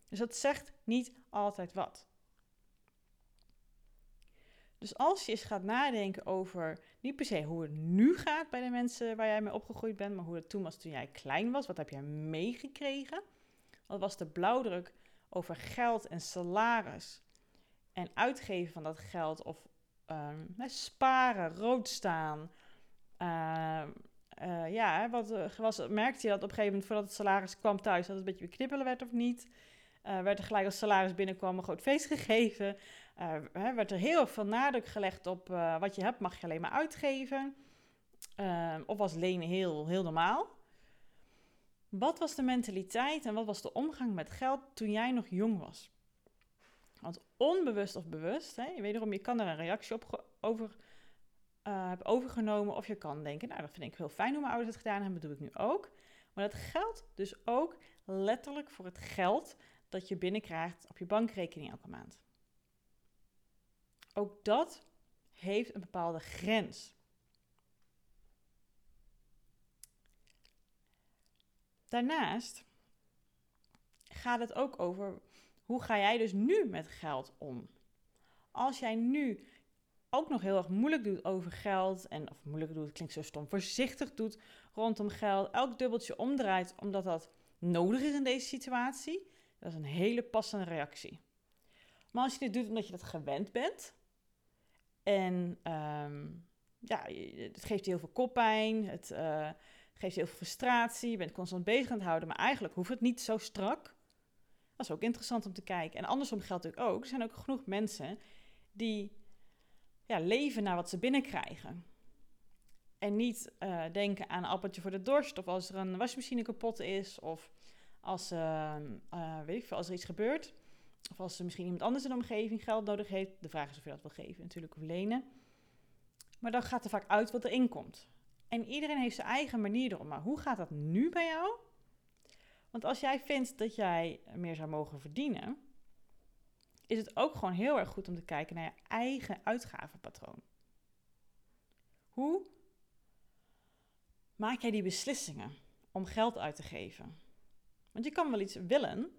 Dus 0.09 0.19
dat 0.19 0.35
zegt 0.35 0.71
niet 0.83 1.11
altijd 1.29 1.73
wat. 1.73 2.07
Dus 4.77 4.97
als 4.97 5.25
je 5.25 5.31
eens 5.31 5.43
gaat 5.43 5.63
nadenken 5.63 6.25
over 6.25 6.79
niet 6.99 7.15
per 7.15 7.25
se 7.25 7.43
hoe 7.43 7.61
het 7.61 7.71
nu 7.71 8.17
gaat 8.17 8.49
bij 8.49 8.61
de 8.61 8.69
mensen 8.69 9.15
waar 9.15 9.27
jij 9.27 9.41
mee 9.41 9.53
opgegroeid 9.53 9.95
bent, 9.95 10.15
maar 10.15 10.25
hoe 10.25 10.35
het 10.35 10.49
toen 10.49 10.63
was 10.63 10.77
toen 10.77 10.91
jij 10.91 11.07
klein 11.07 11.51
was, 11.51 11.67
wat 11.67 11.77
heb 11.77 11.89
jij 11.89 12.01
meegekregen? 12.01 13.23
Wat 13.85 13.99
was 13.99 14.17
de 14.17 14.25
blauwdruk 14.25 14.93
over 15.29 15.55
geld 15.55 16.07
en 16.07 16.21
salaris 16.21 17.21
en 17.93 18.09
uitgeven 18.13 18.73
van 18.73 18.83
dat 18.83 18.99
geld 18.99 19.43
of 19.43 19.66
um, 20.11 20.55
sparen, 20.69 21.55
rood 21.55 21.87
staan. 21.87 22.51
Uh, 23.21 23.83
uh, 24.41 24.73
ja, 24.73 25.09
wat 25.09 25.31
uh, 25.31 25.55
was, 25.57 25.87
merkte 25.87 26.27
je 26.27 26.33
dat 26.33 26.43
op 26.43 26.49
een 26.49 26.55
gegeven 26.55 26.65
moment 26.65 26.85
voordat 26.85 27.05
het 27.05 27.13
salaris 27.13 27.57
kwam 27.57 27.81
thuis, 27.81 28.07
dat 28.07 28.15
het 28.15 28.25
een 28.25 28.31
beetje 28.31 28.47
beknippelen 28.47 28.85
werd 28.85 29.01
of 29.01 29.11
niet? 29.11 29.49
Uh, 30.05 30.21
werd 30.21 30.39
er 30.39 30.45
gelijk 30.45 30.65
als 30.65 30.77
salaris 30.77 31.15
binnenkwam 31.15 31.57
een 31.57 31.63
groot 31.63 31.81
feest 31.81 32.05
gegeven. 32.15 32.77
Werd 33.53 33.91
er 33.91 33.97
heel 33.97 34.27
veel 34.27 34.45
nadruk 34.45 34.85
gelegd 34.85 35.27
op 35.27 35.47
wat 35.79 35.95
je 35.95 36.03
hebt, 36.03 36.19
mag 36.19 36.39
je 36.39 36.45
alleen 36.45 36.61
maar 36.61 36.71
uitgeven. 36.71 37.55
Ehm, 38.35 38.83
of 38.85 38.97
was 38.97 39.13
lenen 39.13 39.47
heel, 39.47 39.87
heel 39.87 40.03
normaal? 40.03 40.47
Wat 41.89 42.19
was 42.19 42.35
de 42.35 42.41
mentaliteit 42.41 43.25
en 43.25 43.33
wat 43.33 43.45
was 43.45 43.61
de 43.61 43.73
omgang 43.73 44.13
met 44.13 44.29
geld 44.29 44.59
toen 44.73 44.91
jij 44.91 45.11
nog 45.11 45.27
jong 45.29 45.59
was? 45.59 45.91
Want 46.99 47.19
onbewust 47.37 47.95
of 47.95 48.05
bewust, 48.05 48.55
hè, 48.55 48.81
wederom, 48.81 49.13
je 49.13 49.19
kan 49.19 49.39
er 49.39 49.47
een 49.47 49.55
reactie 49.55 49.95
op 49.95 50.25
over 50.39 50.75
uh, 51.67 51.87
hebben 51.87 52.05
overgenomen. 52.05 52.75
Of 52.75 52.87
je 52.87 52.95
kan 52.95 53.23
denken, 53.23 53.47
nou 53.47 53.61
dat 53.61 53.71
vind 53.71 53.91
ik 53.91 53.97
heel 53.97 54.09
fijn 54.09 54.31
hoe 54.31 54.41
mijn 54.41 54.53
ouders 54.53 54.75
het 54.75 54.83
gedaan 54.83 55.01
hebben, 55.01 55.21
dat 55.21 55.29
doe 55.29 55.39
ik 55.39 55.53
nu 55.53 55.63
ook. 55.63 55.91
Maar 56.33 56.49
dat 56.49 56.59
geldt 56.59 57.05
dus 57.13 57.45
ook 57.45 57.77
letterlijk 58.05 58.69
voor 58.69 58.85
het 58.85 58.97
geld 58.97 59.55
dat 59.89 60.07
je 60.07 60.17
binnenkrijgt 60.17 60.87
op 60.89 60.97
je 60.97 61.05
bankrekening 61.05 61.71
elke 61.71 61.89
maand. 61.89 62.19
Ook 64.13 64.43
dat 64.43 64.85
heeft 65.31 65.75
een 65.75 65.81
bepaalde 65.81 66.19
grens. 66.19 66.95
Daarnaast 71.89 72.63
gaat 74.03 74.39
het 74.39 74.53
ook 74.53 74.79
over 74.79 75.21
hoe 75.67 75.83
ga 75.83 75.97
jij 75.97 76.17
dus 76.17 76.33
nu 76.33 76.65
met 76.65 76.87
geld 76.87 77.35
om? 77.37 77.69
Als 78.51 78.79
jij 78.79 78.95
nu 78.95 79.45
ook 80.09 80.29
nog 80.29 80.41
heel 80.41 80.57
erg 80.57 80.69
moeilijk 80.69 81.03
doet 81.03 81.25
over 81.25 81.51
geld, 81.51 82.07
en 82.07 82.31
of 82.31 82.43
moeilijk 82.43 82.73
doet, 82.73 82.91
klinkt 82.91 83.13
zo 83.13 83.21
stom, 83.21 83.47
voorzichtig 83.47 84.13
doet 84.13 84.39
rondom 84.73 85.09
geld, 85.09 85.51
elk 85.51 85.79
dubbeltje 85.79 86.17
omdraait 86.17 86.73
omdat 86.77 87.03
dat 87.03 87.29
nodig 87.59 88.01
is 88.01 88.13
in 88.13 88.23
deze 88.23 88.47
situatie, 88.47 89.31
dat 89.59 89.69
is 89.69 89.75
een 89.75 89.83
hele 89.83 90.23
passende 90.23 90.65
reactie. 90.65 91.21
Maar 92.11 92.23
als 92.23 92.33
je 92.33 92.39
dit 92.39 92.53
doet 92.53 92.67
omdat 92.67 92.85
je 92.85 92.91
dat 92.91 93.03
gewend 93.03 93.51
bent, 93.51 93.95
en 95.03 95.59
um, 95.63 96.47
ja, 96.79 97.03
het 97.37 97.65
geeft 97.65 97.85
je 97.85 97.91
heel 97.91 97.99
veel 97.99 98.09
koppijn, 98.13 98.85
het 98.85 99.11
uh, 99.11 99.49
geeft 99.93 100.13
je 100.13 100.19
heel 100.19 100.27
veel 100.27 100.37
frustratie, 100.37 101.11
je 101.11 101.17
bent 101.17 101.31
constant 101.31 101.63
bezig 101.63 101.91
aan 101.91 101.97
het 101.97 102.07
houden, 102.07 102.27
maar 102.27 102.37
eigenlijk 102.37 102.73
hoeft 102.73 102.89
het 102.89 103.01
niet 103.01 103.21
zo 103.21 103.37
strak. 103.37 103.96
Dat 104.77 104.85
is 104.85 104.91
ook 104.91 105.01
interessant 105.01 105.45
om 105.45 105.53
te 105.53 105.61
kijken. 105.61 105.99
En 105.99 106.05
andersom 106.05 106.39
geldt 106.39 106.63
natuurlijk 106.63 106.91
ook, 106.91 107.01
er 107.01 107.07
zijn 107.07 107.23
ook 107.23 107.33
genoeg 107.33 107.65
mensen 107.65 108.19
die 108.71 109.11
ja, 110.05 110.19
leven 110.19 110.63
naar 110.63 110.75
wat 110.75 110.89
ze 110.89 110.97
binnenkrijgen. 110.97 111.85
En 112.97 113.15
niet 113.15 113.51
uh, 113.59 113.83
denken 113.91 114.29
aan 114.29 114.43
een 114.43 114.49
appeltje 114.49 114.81
voor 114.81 114.91
de 114.91 115.01
dorst, 115.01 115.37
of 115.37 115.47
als 115.47 115.69
er 115.69 115.75
een 115.75 115.97
wasmachine 115.97 116.41
kapot 116.41 116.79
is, 116.79 117.19
of 117.19 117.49
als, 117.99 118.31
uh, 118.31 118.75
uh, 119.13 119.41
weet 119.45 119.61
ik 119.61 119.65
veel, 119.65 119.77
als 119.77 119.87
er 119.87 119.93
iets 119.93 120.05
gebeurt. 120.05 120.53
Of 121.11 121.19
als 121.19 121.37
er 121.37 121.43
misschien 121.43 121.63
iemand 121.63 121.81
anders 121.81 122.03
in 122.03 122.09
de 122.09 122.15
omgeving 122.15 122.63
geld 122.63 122.85
nodig 122.85 123.07
heeft. 123.07 123.41
De 123.41 123.49
vraag 123.49 123.69
is 123.69 123.77
of 123.77 123.83
je 123.83 123.89
dat 123.89 124.01
wil 124.01 124.25
geven, 124.25 124.41
natuurlijk, 124.43 124.75
of 124.75 124.81
lenen. 124.81 125.23
Maar 126.39 126.51
dan 126.51 126.63
gaat 126.63 126.83
er 126.83 126.89
vaak 126.89 127.07
uit 127.07 127.31
wat 127.31 127.45
erin 127.45 127.69
komt. 127.69 128.07
En 128.47 128.65
iedereen 128.65 128.97
heeft 128.97 129.15
zijn 129.15 129.27
eigen 129.27 129.61
manier 129.61 129.91
erom. 129.91 130.07
Maar 130.07 130.21
hoe 130.21 130.39
gaat 130.39 130.57
dat 130.57 130.69
nu 130.69 131.09
bij 131.09 131.25
jou? 131.25 131.59
Want 132.69 132.85
als 132.85 132.99
jij 132.99 133.19
vindt 133.19 133.57
dat 133.57 133.75
jij 133.75 134.21
meer 134.35 134.55
zou 134.55 134.69
mogen 134.69 134.99
verdienen, 134.99 135.57
is 136.87 136.97
het 136.97 137.15
ook 137.15 137.35
gewoon 137.35 137.53
heel 137.53 137.79
erg 137.79 137.89
goed 137.89 138.07
om 138.07 138.15
te 138.15 138.25
kijken 138.25 138.55
naar 138.55 138.63
je 138.63 138.81
eigen 138.87 139.41
uitgavenpatroon. 139.43 140.41
Hoe 142.09 142.45
maak 144.35 144.61
jij 144.61 144.71
die 144.71 144.83
beslissingen 144.83 145.51
om 145.91 146.05
geld 146.05 146.37
uit 146.37 146.55
te 146.55 146.63
geven? 146.63 147.19
Want 147.91 148.05
je 148.05 148.11
kan 148.11 148.31
wel 148.31 148.39
iets 148.39 148.55
willen, 148.55 149.11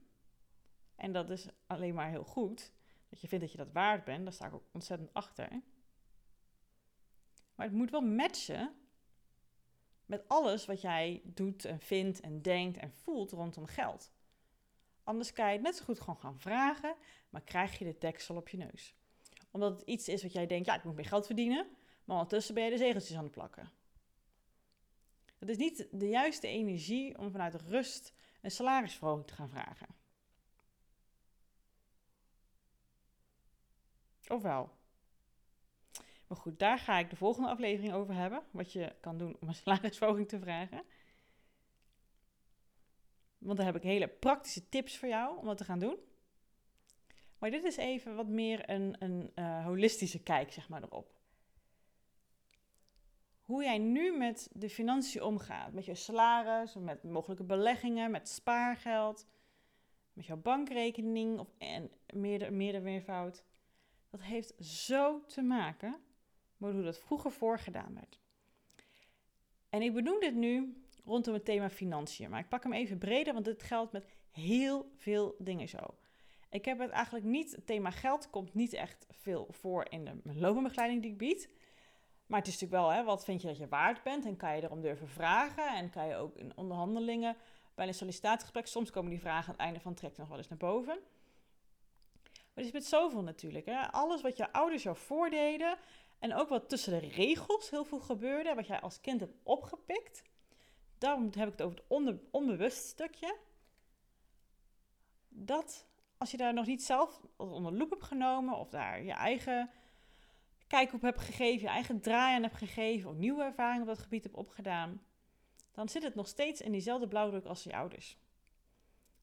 en 0.94 1.12
dat 1.12 1.30
is 1.30 1.46
alleen 1.66 1.94
maar 1.94 2.10
heel 2.10 2.24
goed. 2.24 2.72
Dat 3.08 3.20
je 3.20 3.28
vindt 3.28 3.44
dat 3.44 3.52
je 3.52 3.58
dat 3.58 3.72
waard 3.72 4.04
bent, 4.04 4.24
daar 4.24 4.32
sta 4.32 4.46
ik 4.46 4.54
ook 4.54 4.68
ontzettend 4.72 5.14
achter. 5.14 5.48
Maar 7.54 7.66
het 7.66 7.74
moet 7.74 7.90
wel 7.90 8.00
matchen 8.00 8.74
met 10.08 10.28
alles 10.28 10.66
wat 10.66 10.80
jij 10.80 11.22
doet 11.24 11.64
en 11.64 11.80
vindt 11.80 12.20
en 12.20 12.42
denkt 12.42 12.78
en 12.78 12.92
voelt 12.92 13.32
rondom 13.32 13.66
geld. 13.66 14.12
Anders 15.02 15.32
kan 15.32 15.46
je 15.46 15.52
het 15.52 15.62
net 15.62 15.76
zo 15.76 15.84
goed 15.84 16.00
gewoon 16.00 16.18
gaan 16.18 16.38
vragen, 16.38 16.94
maar 17.30 17.42
krijg 17.42 17.78
je 17.78 17.84
de 17.84 17.96
deksel 17.98 18.36
op 18.36 18.48
je 18.48 18.56
neus. 18.56 18.94
Omdat 19.50 19.72
het 19.72 19.88
iets 19.88 20.08
is 20.08 20.22
wat 20.22 20.32
jij 20.32 20.46
denkt, 20.46 20.66
ja, 20.66 20.74
ik 20.74 20.84
moet 20.84 20.94
meer 20.94 21.04
geld 21.04 21.26
verdienen, 21.26 21.66
maar 22.04 22.16
ondertussen 22.16 22.54
ben 22.54 22.64
je 22.64 22.70
de 22.70 22.76
zegeltjes 22.76 23.16
aan 23.16 23.22
het 23.22 23.32
plakken. 23.32 23.70
Het 25.38 25.48
is 25.48 25.56
niet 25.56 25.88
de 25.90 26.08
juiste 26.08 26.46
energie 26.46 27.18
om 27.18 27.30
vanuit 27.30 27.54
rust 27.54 28.12
een 28.40 28.50
salarisverhoging 28.50 29.26
te 29.26 29.34
gaan 29.34 29.48
vragen. 29.48 29.86
Of 34.28 34.42
wel? 34.42 34.77
Maar 36.28 36.38
goed, 36.38 36.58
daar 36.58 36.78
ga 36.78 36.98
ik 36.98 37.10
de 37.10 37.16
volgende 37.16 37.48
aflevering 37.48 37.92
over 37.92 38.14
hebben. 38.14 38.42
Wat 38.50 38.72
je 38.72 38.94
kan 39.00 39.18
doen 39.18 39.36
om 39.40 39.48
een 39.48 39.54
salarisverhoging 39.64 40.28
te 40.28 40.38
vragen. 40.38 40.82
Want 43.38 43.56
daar 43.56 43.66
heb 43.66 43.76
ik 43.76 43.82
hele 43.82 44.08
praktische 44.08 44.68
tips 44.68 44.98
voor 44.98 45.08
jou 45.08 45.38
om 45.38 45.46
dat 45.46 45.56
te 45.56 45.64
gaan 45.64 45.78
doen. 45.78 45.96
Maar 47.38 47.50
dit 47.50 47.64
is 47.64 47.76
even 47.76 48.16
wat 48.16 48.26
meer 48.26 48.70
een, 48.70 48.96
een 48.98 49.32
uh, 49.34 49.64
holistische 49.64 50.22
kijk, 50.22 50.52
zeg 50.52 50.68
maar, 50.68 50.82
erop. 50.82 51.16
Hoe 53.42 53.62
jij 53.62 53.78
nu 53.78 54.16
met 54.16 54.50
de 54.52 54.70
financiën 54.70 55.22
omgaat. 55.22 55.72
Met 55.72 55.84
je 55.84 55.94
salaris, 55.94 56.74
met 56.74 57.02
mogelijke 57.02 57.44
beleggingen, 57.44 58.10
met 58.10 58.28
spaargeld, 58.28 59.26
met 60.12 60.26
jouw 60.26 60.36
bankrekening 60.36 61.38
of, 61.38 61.48
en 61.58 61.90
meerder, 62.12 62.52
meerder 62.52 62.82
meervoud. 62.82 63.44
Dat 64.10 64.22
heeft 64.22 64.64
zo 64.64 65.24
te 65.24 65.42
maken 65.42 66.00
met 66.58 66.72
hoe 66.72 66.82
dat 66.82 66.98
vroeger 66.98 67.30
voorgedaan 67.30 67.94
werd. 67.94 68.18
En 69.68 69.82
ik 69.82 69.94
benoem 69.94 70.20
dit 70.20 70.34
nu 70.34 70.82
rondom 71.04 71.34
het 71.34 71.44
thema 71.44 71.70
financiën. 71.70 72.30
Maar 72.30 72.40
ik 72.40 72.48
pak 72.48 72.62
hem 72.62 72.72
even 72.72 72.98
breder, 72.98 73.32
want 73.32 73.44
dit 73.44 73.62
geldt 73.62 73.92
met 73.92 74.06
heel 74.30 74.90
veel 74.96 75.34
dingen 75.38 75.68
zo. 75.68 75.94
Ik 76.50 76.64
heb 76.64 76.78
het 76.78 76.90
eigenlijk 76.90 77.24
niet, 77.24 77.52
het 77.52 77.66
thema 77.66 77.90
geld 77.90 78.30
komt 78.30 78.54
niet 78.54 78.72
echt 78.72 79.06
veel 79.10 79.48
voor 79.50 79.86
in 79.88 80.04
de 80.04 80.20
loopbaanbegeleiding 80.22 81.02
die 81.02 81.10
ik 81.10 81.18
bied. 81.18 81.48
Maar 82.26 82.38
het 82.38 82.48
is 82.48 82.60
natuurlijk 82.60 82.82
wel, 82.82 82.92
hè, 82.96 83.04
wat 83.04 83.24
vind 83.24 83.40
je 83.40 83.48
dat 83.48 83.56
je 83.56 83.68
waard 83.68 84.02
bent 84.02 84.24
en 84.24 84.36
kan 84.36 84.56
je 84.56 84.62
erom 84.62 84.80
durven 84.80 85.08
vragen. 85.08 85.76
En 85.76 85.90
kan 85.90 86.06
je 86.06 86.14
ook 86.14 86.36
in 86.36 86.52
onderhandelingen 86.56 87.36
bij 87.74 87.86
een 87.86 87.94
sollicitatiegesprek, 87.94 88.66
soms 88.66 88.90
komen 88.90 89.10
die 89.10 89.20
vragen 89.20 89.44
aan 89.44 89.54
het 89.54 89.60
einde 89.60 89.80
van 89.80 89.96
het 90.00 90.16
nog 90.16 90.28
wel 90.28 90.36
eens 90.36 90.48
naar 90.48 90.58
boven. 90.58 90.98
Maar 92.24 92.66
het 92.66 92.66
is 92.66 92.72
met 92.72 92.84
zoveel 92.84 93.22
natuurlijk. 93.22 93.66
Hè. 93.66 93.92
Alles 93.92 94.22
wat 94.22 94.36
je 94.36 94.52
ouders 94.52 94.82
jou 94.82 94.96
voordeden 94.96 95.78
en 96.18 96.34
ook 96.34 96.48
wat 96.48 96.68
tussen 96.68 97.00
de 97.00 97.08
regels 97.08 97.70
heel 97.70 97.84
veel 97.84 98.00
gebeurde, 98.00 98.54
wat 98.54 98.66
jij 98.66 98.80
als 98.80 99.00
kind 99.00 99.20
hebt 99.20 99.36
opgepikt. 99.42 100.22
Daarom 100.98 101.22
heb 101.22 101.46
ik 101.46 101.58
het 101.58 101.62
over 101.62 101.78
het 101.78 102.20
onbewust 102.30 102.84
stukje. 102.86 103.38
Dat 105.28 105.86
als 106.18 106.30
je 106.30 106.36
daar 106.36 106.54
nog 106.54 106.66
niet 106.66 106.82
zelf 106.82 107.20
onder 107.36 107.72
loep 107.72 107.90
hebt 107.90 108.04
genomen 108.04 108.56
of 108.56 108.68
daar 108.68 109.02
je 109.02 109.12
eigen 109.12 109.70
kijk 110.66 110.92
op 110.92 111.00
hebt 111.00 111.20
gegeven, 111.20 111.60
je 111.60 111.68
eigen 111.68 112.00
draai 112.00 112.34
aan 112.34 112.42
hebt 112.42 112.56
gegeven 112.56 113.10
of 113.10 113.16
nieuwe 113.16 113.42
ervaringen 113.42 113.82
op 113.82 113.88
dat 113.88 113.98
gebied 113.98 114.22
hebt 114.22 114.36
opgedaan, 114.36 115.02
dan 115.72 115.88
zit 115.88 116.02
het 116.02 116.14
nog 116.14 116.28
steeds 116.28 116.60
in 116.60 116.72
diezelfde 116.72 117.08
blauwdruk 117.08 117.44
als 117.44 117.62
je 117.62 117.76
ouders. 117.76 118.18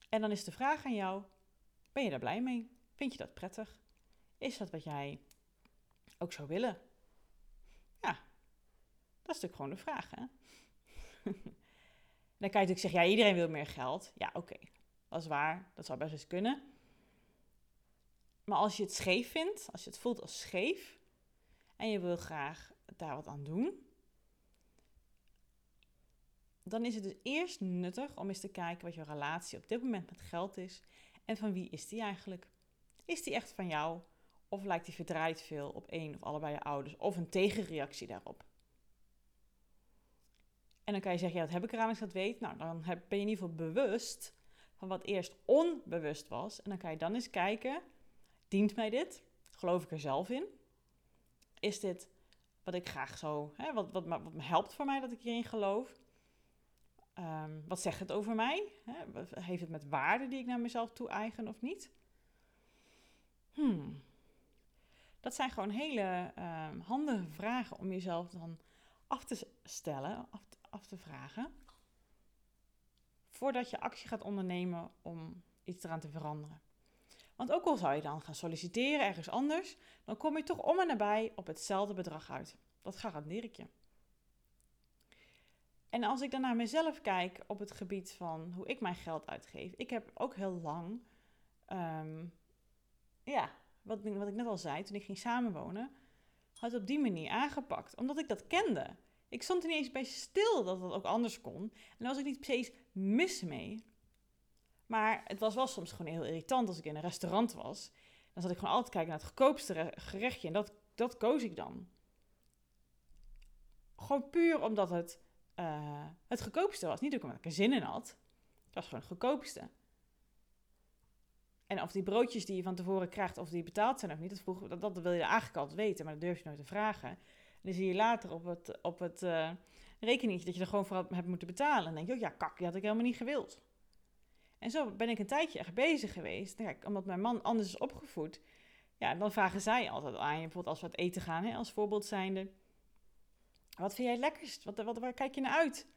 En 0.10 0.22
dan 0.22 0.32
is 0.32 0.44
de 0.44 0.52
vraag 0.52 0.86
aan 0.86 0.96
jou: 0.96 1.24
ben 1.92 2.04
je 2.04 2.10
daar 2.10 2.20
blij 2.20 2.42
mee? 2.42 2.78
Vind 2.94 3.12
je 3.12 3.18
dat 3.18 3.34
prettig? 3.34 3.80
Is 4.38 4.58
dat 4.58 4.70
wat 4.70 4.84
jij 4.84 5.22
ook 6.18 6.34
zou 6.34 6.48
willen? 6.48 6.82
Ja, 8.02 8.20
dat 9.22 9.36
is 9.36 9.42
natuurlijk 9.42 9.56
gewoon 9.56 9.70
de 9.70 9.78
vraag. 9.78 10.10
Hè? 10.10 10.24
dan 12.42 12.50
kan 12.50 12.62
je 12.62 12.68
natuurlijk 12.68 12.80
zeggen: 12.80 13.00
ja, 13.00 13.06
iedereen 13.06 13.36
wil 13.36 13.50
meer 13.50 13.68
geld. 13.68 14.12
Ja, 14.16 14.30
oké, 14.34 14.58
dat 15.10 15.22
is 15.22 15.28
waar, 15.28 15.72
dat 15.74 15.86
zou 15.86 16.00
best 16.00 16.12
eens 16.12 16.28
kunnen. 16.28 16.74
Maar 18.44 18.58
als 18.58 18.78
je 18.78 18.84
het 18.84 18.94
scheef 18.94 19.32
vindt, 19.32 19.68
als 19.72 19.84
je 19.84 19.90
het 19.90 20.00
voelt 20.00 20.22
als 20.22 20.40
scheef 20.40 21.00
en 21.76 21.90
je 21.90 22.00
wil 22.00 22.18
graag 22.18 22.72
daar 22.96 23.16
wat 23.16 23.28
aan 23.28 23.44
doen, 23.44 23.86
dan 26.64 26.86
is 26.86 26.96
het 26.96 27.04
dus 27.04 27.16
eerst 27.24 27.60
nuttig 27.60 28.16
om 28.16 28.28
eens 28.28 28.40
te 28.40 28.48
kijken 28.48 28.86
wat 28.86 28.96
je 28.96 29.04
relatie 29.04 29.58
op 29.58 29.68
dit 29.68 29.82
moment 29.82 30.10
met 30.10 30.22
geld 30.22 30.58
is 30.58 30.82
en 31.26 31.38
van 31.38 31.54
wie 31.54 31.70
is 31.70 31.88
die 31.88 32.02
eigenlijk. 32.02 32.48
Is 33.06 33.24
die 33.24 33.34
echt 33.34 33.52
van 33.52 33.68
jou 33.68 34.02
of 34.50 34.64
lijkt 34.64 34.86
die 34.86 34.94
verdraaid 34.94 35.42
veel 35.42 35.70
op 35.70 35.88
één 35.88 36.16
of 36.16 36.24
allebei 36.24 36.54
je 36.54 36.60
ouders 36.60 36.98
of 36.98 37.18
een 37.18 37.30
tegenreactie 37.30 38.08
daarop? 38.08 38.46
En 40.84 40.94
dan 40.94 41.02
kan 41.02 41.12
je 41.12 41.18
zeggen, 41.18 41.40
ja, 41.40 41.46
dat 41.46 41.54
heb 41.54 41.64
ik 41.64 41.72
eraan 41.72 41.88
als 41.88 41.98
ik 41.98 42.04
dat 42.04 42.14
weet. 42.14 42.40
Nou, 42.40 42.58
dan 42.58 42.82
ben 42.82 42.98
je 42.98 43.06
in 43.10 43.28
ieder 43.28 43.38
geval 43.38 43.56
bewust 43.56 44.34
van 44.74 44.88
wat 44.88 45.04
eerst 45.04 45.36
onbewust 45.46 46.28
was. 46.28 46.62
En 46.62 46.70
dan 46.70 46.80
kan 46.80 46.92
je 46.92 46.98
dan 46.98 47.14
eens 47.14 47.30
kijken, 47.30 47.82
dient 48.48 48.76
mij 48.76 48.90
dit? 48.90 49.24
Geloof 49.50 49.84
ik 49.84 49.92
er 49.92 50.00
zelf 50.00 50.30
in? 50.30 50.46
Is 51.60 51.80
dit 51.80 52.10
wat 52.64 52.74
ik 52.74 52.90
graag 52.90 53.18
zo, 53.18 53.54
hè, 53.58 53.74
wat, 53.74 53.92
wat, 53.92 54.06
wat, 54.06 54.34
me 54.34 54.42
helpt 54.42 54.74
voor 54.74 54.86
mij 54.86 55.00
dat 55.00 55.12
ik 55.12 55.22
hierin 55.22 55.44
geloof? 55.44 56.04
Um, 57.20 57.64
wat 57.68 57.82
zegt 57.82 58.00
het 58.00 58.12
over 58.12 58.36
mij? 58.36 58.72
Heeft 59.30 59.62
het 59.62 59.70
met 59.70 59.90
waarden 59.90 60.30
die 60.30 60.40
ik 60.40 60.46
naar 60.46 60.60
mezelf 60.60 60.92
toe-eigen 60.92 61.48
of 61.48 61.62
niet? 61.62 61.92
Hmm. 63.52 64.04
Dat 65.26 65.36
zijn 65.36 65.52
gewoon 65.52 65.70
hele 65.70 66.32
um, 66.38 66.80
handige 66.80 67.30
vragen 67.30 67.78
om 67.78 67.92
jezelf 67.92 68.30
dan 68.30 68.60
af 69.08 69.24
te 69.24 69.48
stellen, 69.64 70.28
af 70.30 70.46
te, 70.50 70.58
af 70.70 70.86
te 70.86 70.98
vragen. 70.98 71.54
Voordat 73.30 73.70
je 73.70 73.80
actie 73.80 74.08
gaat 74.08 74.22
ondernemen 74.22 74.92
om 75.02 75.44
iets 75.64 75.84
eraan 75.84 76.00
te 76.00 76.10
veranderen. 76.10 76.62
Want 77.36 77.52
ook 77.52 77.66
al 77.66 77.78
zou 77.78 77.96
je 77.96 78.02
dan 78.02 78.22
gaan 78.22 78.36
solliciteren 78.36 79.06
ergens 79.06 79.30
anders, 79.30 79.78
dan 80.04 80.18
kom 80.18 80.38
je 80.38 80.44
toch 80.44 80.60
om 80.60 80.80
en 80.80 80.88
nabij 80.88 81.32
op 81.36 81.48
hetzelfde 81.48 81.94
bedrag 81.94 82.32
uit. 82.32 82.58
Dat 82.82 82.98
garandeer 82.98 83.44
ik 83.44 83.56
je. 83.56 83.68
En 85.90 86.04
als 86.04 86.22
ik 86.22 86.32
dan 86.32 86.42
naar 86.42 86.56
mezelf 86.56 87.02
kijk 87.02 87.44
op 87.48 87.60
het 87.60 87.72
gebied 87.72 88.12
van 88.12 88.52
hoe 88.52 88.68
ik 88.68 88.80
mijn 88.80 88.96
geld 88.96 89.28
uitgeef. 89.28 89.74
Ik 89.74 89.90
heb 89.90 90.12
ook 90.14 90.36
heel 90.36 90.60
lang, 90.62 91.02
um, 91.68 92.34
ja, 93.24 93.52
wat, 93.86 94.04
wat 94.04 94.28
ik 94.28 94.34
net 94.34 94.46
al 94.46 94.58
zei, 94.58 94.84
toen 94.84 94.96
ik 94.96 95.04
ging 95.04 95.18
samenwonen, 95.18 95.92
had 96.54 96.72
het 96.72 96.82
op 96.82 96.88
die 96.88 97.00
manier 97.00 97.30
aangepakt. 97.30 97.96
Omdat 97.96 98.20
ik 98.20 98.28
dat 98.28 98.48
kende. 98.48 98.96
Ik 99.30 99.44
stond 99.44 99.64
er 99.64 99.70
niet 99.70 99.78
eens 99.78 99.92
bij 99.92 100.04
stil 100.04 100.64
dat 100.64 100.82
dat 100.82 100.92
ook 100.92 101.04
anders 101.04 101.42
kon. 101.42 101.62
En 101.62 101.98
daar 101.98 102.08
was 102.08 102.18
ik 102.18 102.26
niet 102.26 102.40
precies 102.40 102.72
mis 102.92 103.42
mee. 103.42 103.86
Maar 104.86 105.22
het 105.26 105.40
was 105.40 105.56
wel 105.56 105.68
soms 105.68 105.92
gewoon 105.92 106.12
heel 106.12 106.26
irritant 106.26 106.68
als 106.68 106.78
ik 106.78 106.86
in 106.86 106.96
een 106.96 107.02
restaurant 107.02 107.54
was. 107.54 107.92
Dan 108.34 108.42
zat 108.44 108.52
ik 108.52 108.58
gewoon 108.58 108.74
altijd 108.74 108.94
kijken 108.94 109.10
naar 109.10 109.20
het 109.20 109.28
goedkoopste 109.28 109.94
gerechtje. 109.96 110.48
En 110.48 110.54
dat, 110.54 110.74
dat 110.96 111.18
koos 111.18 111.44
ik 111.44 111.56
dan. 111.56 111.88
Gewoon 113.96 114.30
puur 114.30 114.62
omdat 114.62 114.90
het 114.90 115.20
uh, 115.60 116.06
het 116.28 116.42
goedkoopste 116.42 116.88
was. 116.88 117.02
Niet 117.02 117.22
omdat 117.22 117.38
ik 117.38 117.46
er 117.46 117.52
zin 117.52 117.74
in 117.74 117.82
had. 117.82 118.18
Het 118.66 118.74
was 118.74 118.84
gewoon 118.84 119.00
het 119.00 119.10
goedkoopste. 119.10 119.70
En 121.68 121.82
of 121.82 121.92
die 121.92 122.04
broodjes 122.04 122.46
die 122.46 122.56
je 122.56 122.64
van 122.64 122.76
tevoren 122.76 123.10
krijgt, 123.10 123.38
of 123.38 123.50
die 123.50 123.64
betaald 123.64 124.00
zijn 124.00 124.12
of 124.12 124.20
niet, 124.20 124.30
dat, 124.30 124.40
vroeg, 124.40 124.68
dat, 124.68 124.98
wil 124.98 125.12
je 125.12 125.22
eigenlijk 125.22 125.58
altijd 125.58 125.78
weten, 125.78 126.06
maar 126.06 126.14
dat 126.14 126.24
durf 126.24 126.38
je 126.38 126.44
nooit 126.46 126.58
te 126.58 126.66
vragen. 126.66 127.10
En 127.10 127.18
dan 127.62 127.74
zie 127.74 127.88
je 127.88 127.96
later 127.96 128.32
op 128.32 128.46
het, 128.46 128.82
op 128.82 129.00
het 129.00 129.22
uh, 129.22 129.52
rekeningetje 130.00 130.46
dat 130.46 130.56
je 130.56 130.62
er 130.62 130.68
gewoon 130.68 130.86
voor 130.86 131.06
hebt 131.10 131.28
moeten 131.28 131.48
betalen. 131.48 131.78
En 131.78 131.84
dan 131.84 132.06
denk 132.06 132.08
je, 132.08 132.14
oh 132.14 132.20
ja, 132.20 132.30
kak, 132.30 132.58
die 132.58 132.66
had 132.66 132.76
ik 132.76 132.82
helemaal 132.82 133.04
niet 133.04 133.18
gewild. 133.18 133.62
En 134.60 134.72
zo 134.72 134.92
ben 134.92 135.10
ik 135.10 135.20
een 135.20 135.26
tijdje 135.26 135.60
echt 135.60 135.74
bezig 135.74 136.14
geweest. 136.14 136.56
Kijk, 136.56 136.86
omdat 136.86 137.06
mijn 137.06 137.22
man 137.22 137.44
anders 137.44 137.68
is 137.68 137.78
opgevoed. 137.78 138.42
Ja, 138.98 139.16
dan 139.16 139.32
vragen 139.32 139.62
zij 139.62 139.90
altijd 139.90 140.16
aan 140.16 140.36
je, 140.36 140.42
bijvoorbeeld 140.42 140.68
als 140.68 140.82
we 140.82 140.88
het 140.88 140.98
eten 140.98 141.22
gaan, 141.22 141.44
hè, 141.44 141.56
als 141.56 141.72
voorbeeld 141.72 142.06
zijnde. 142.06 142.52
Wat 143.78 143.96
vind 143.96 144.08
jij 144.08 144.18
het 144.18 144.26
lekkerst? 144.26 144.64
Wat, 144.64 145.00
waar 145.00 145.14
kijk 145.14 145.36
je 145.36 145.42
naar 145.42 145.58
uit? 145.58 145.88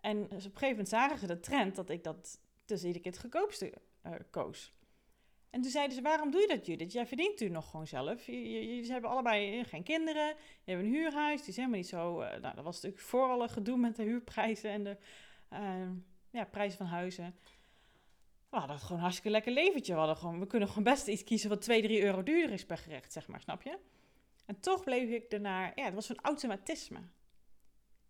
En 0.00 0.18
dus 0.18 0.46
op 0.46 0.52
een 0.52 0.58
gegeven 0.58 0.68
moment 0.68 0.88
zagen 0.88 1.18
ze 1.18 1.26
de 1.26 1.40
trend 1.40 1.76
dat 1.76 1.90
ik 1.90 2.04
dat 2.04 2.40
tussen 2.64 2.86
iedere 2.86 3.04
keer 3.04 3.12
het 3.12 3.20
goedkoopste 3.20 3.72
uh, 4.08 4.14
koos. 4.30 4.72
En 5.50 5.60
toen 5.60 5.70
zeiden 5.70 5.96
ze, 5.96 6.02
waarom 6.02 6.30
doe 6.30 6.40
je 6.40 6.46
dat 6.46 6.66
Judith? 6.66 6.92
Jij 6.92 7.06
verdient 7.06 7.40
u 7.40 7.48
nog 7.48 7.70
gewoon 7.70 7.86
zelf. 7.86 8.26
Jullie 8.26 8.92
hebben 8.92 9.10
allebei 9.10 9.64
geen 9.64 9.82
kinderen, 9.82 10.26
je 10.64 10.72
hebt 10.72 10.82
een 10.82 10.92
huurhuis. 10.92 11.40
Die 11.40 11.48
is 11.48 11.56
helemaal 11.56 11.78
niet 11.78 11.88
zo... 11.88 12.22
Uh, 12.22 12.30
nou, 12.30 12.54
dat 12.54 12.64
was 12.64 12.74
natuurlijk 12.74 13.02
voor 13.02 13.28
alle 13.28 13.48
gedoe 13.48 13.76
met 13.76 13.96
de 13.96 14.02
huurprijzen 14.02 14.70
en 14.70 14.84
de 14.84 14.96
uh, 15.52 15.90
ja, 16.30 16.44
prijzen 16.44 16.78
van 16.78 16.86
huizen 16.86 17.34
we 18.50 18.56
hadden 18.58 18.78
gewoon 18.78 18.96
een 18.96 19.02
hartstikke 19.02 19.30
lekker 19.30 19.52
leventje. 19.52 19.92
We, 19.92 19.98
hadden 19.98 20.16
gewoon, 20.16 20.40
we 20.40 20.46
kunnen 20.46 20.68
gewoon 20.68 20.84
best 20.84 21.06
iets 21.06 21.24
kiezen 21.24 21.48
wat 21.48 21.60
2, 21.60 21.82
3 21.82 22.02
euro 22.02 22.22
duurder 22.22 22.52
is 22.52 22.66
per 22.66 22.78
gerecht, 22.78 23.12
zeg 23.12 23.26
maar, 23.28 23.40
snap 23.40 23.62
je? 23.62 23.78
En 24.46 24.60
toch 24.60 24.84
bleef 24.84 25.08
ik 25.08 25.32
ernaar, 25.32 25.72
ja, 25.74 25.84
het 25.84 25.94
was 25.94 26.06
zo'n 26.06 26.20
automatisme. 26.22 27.00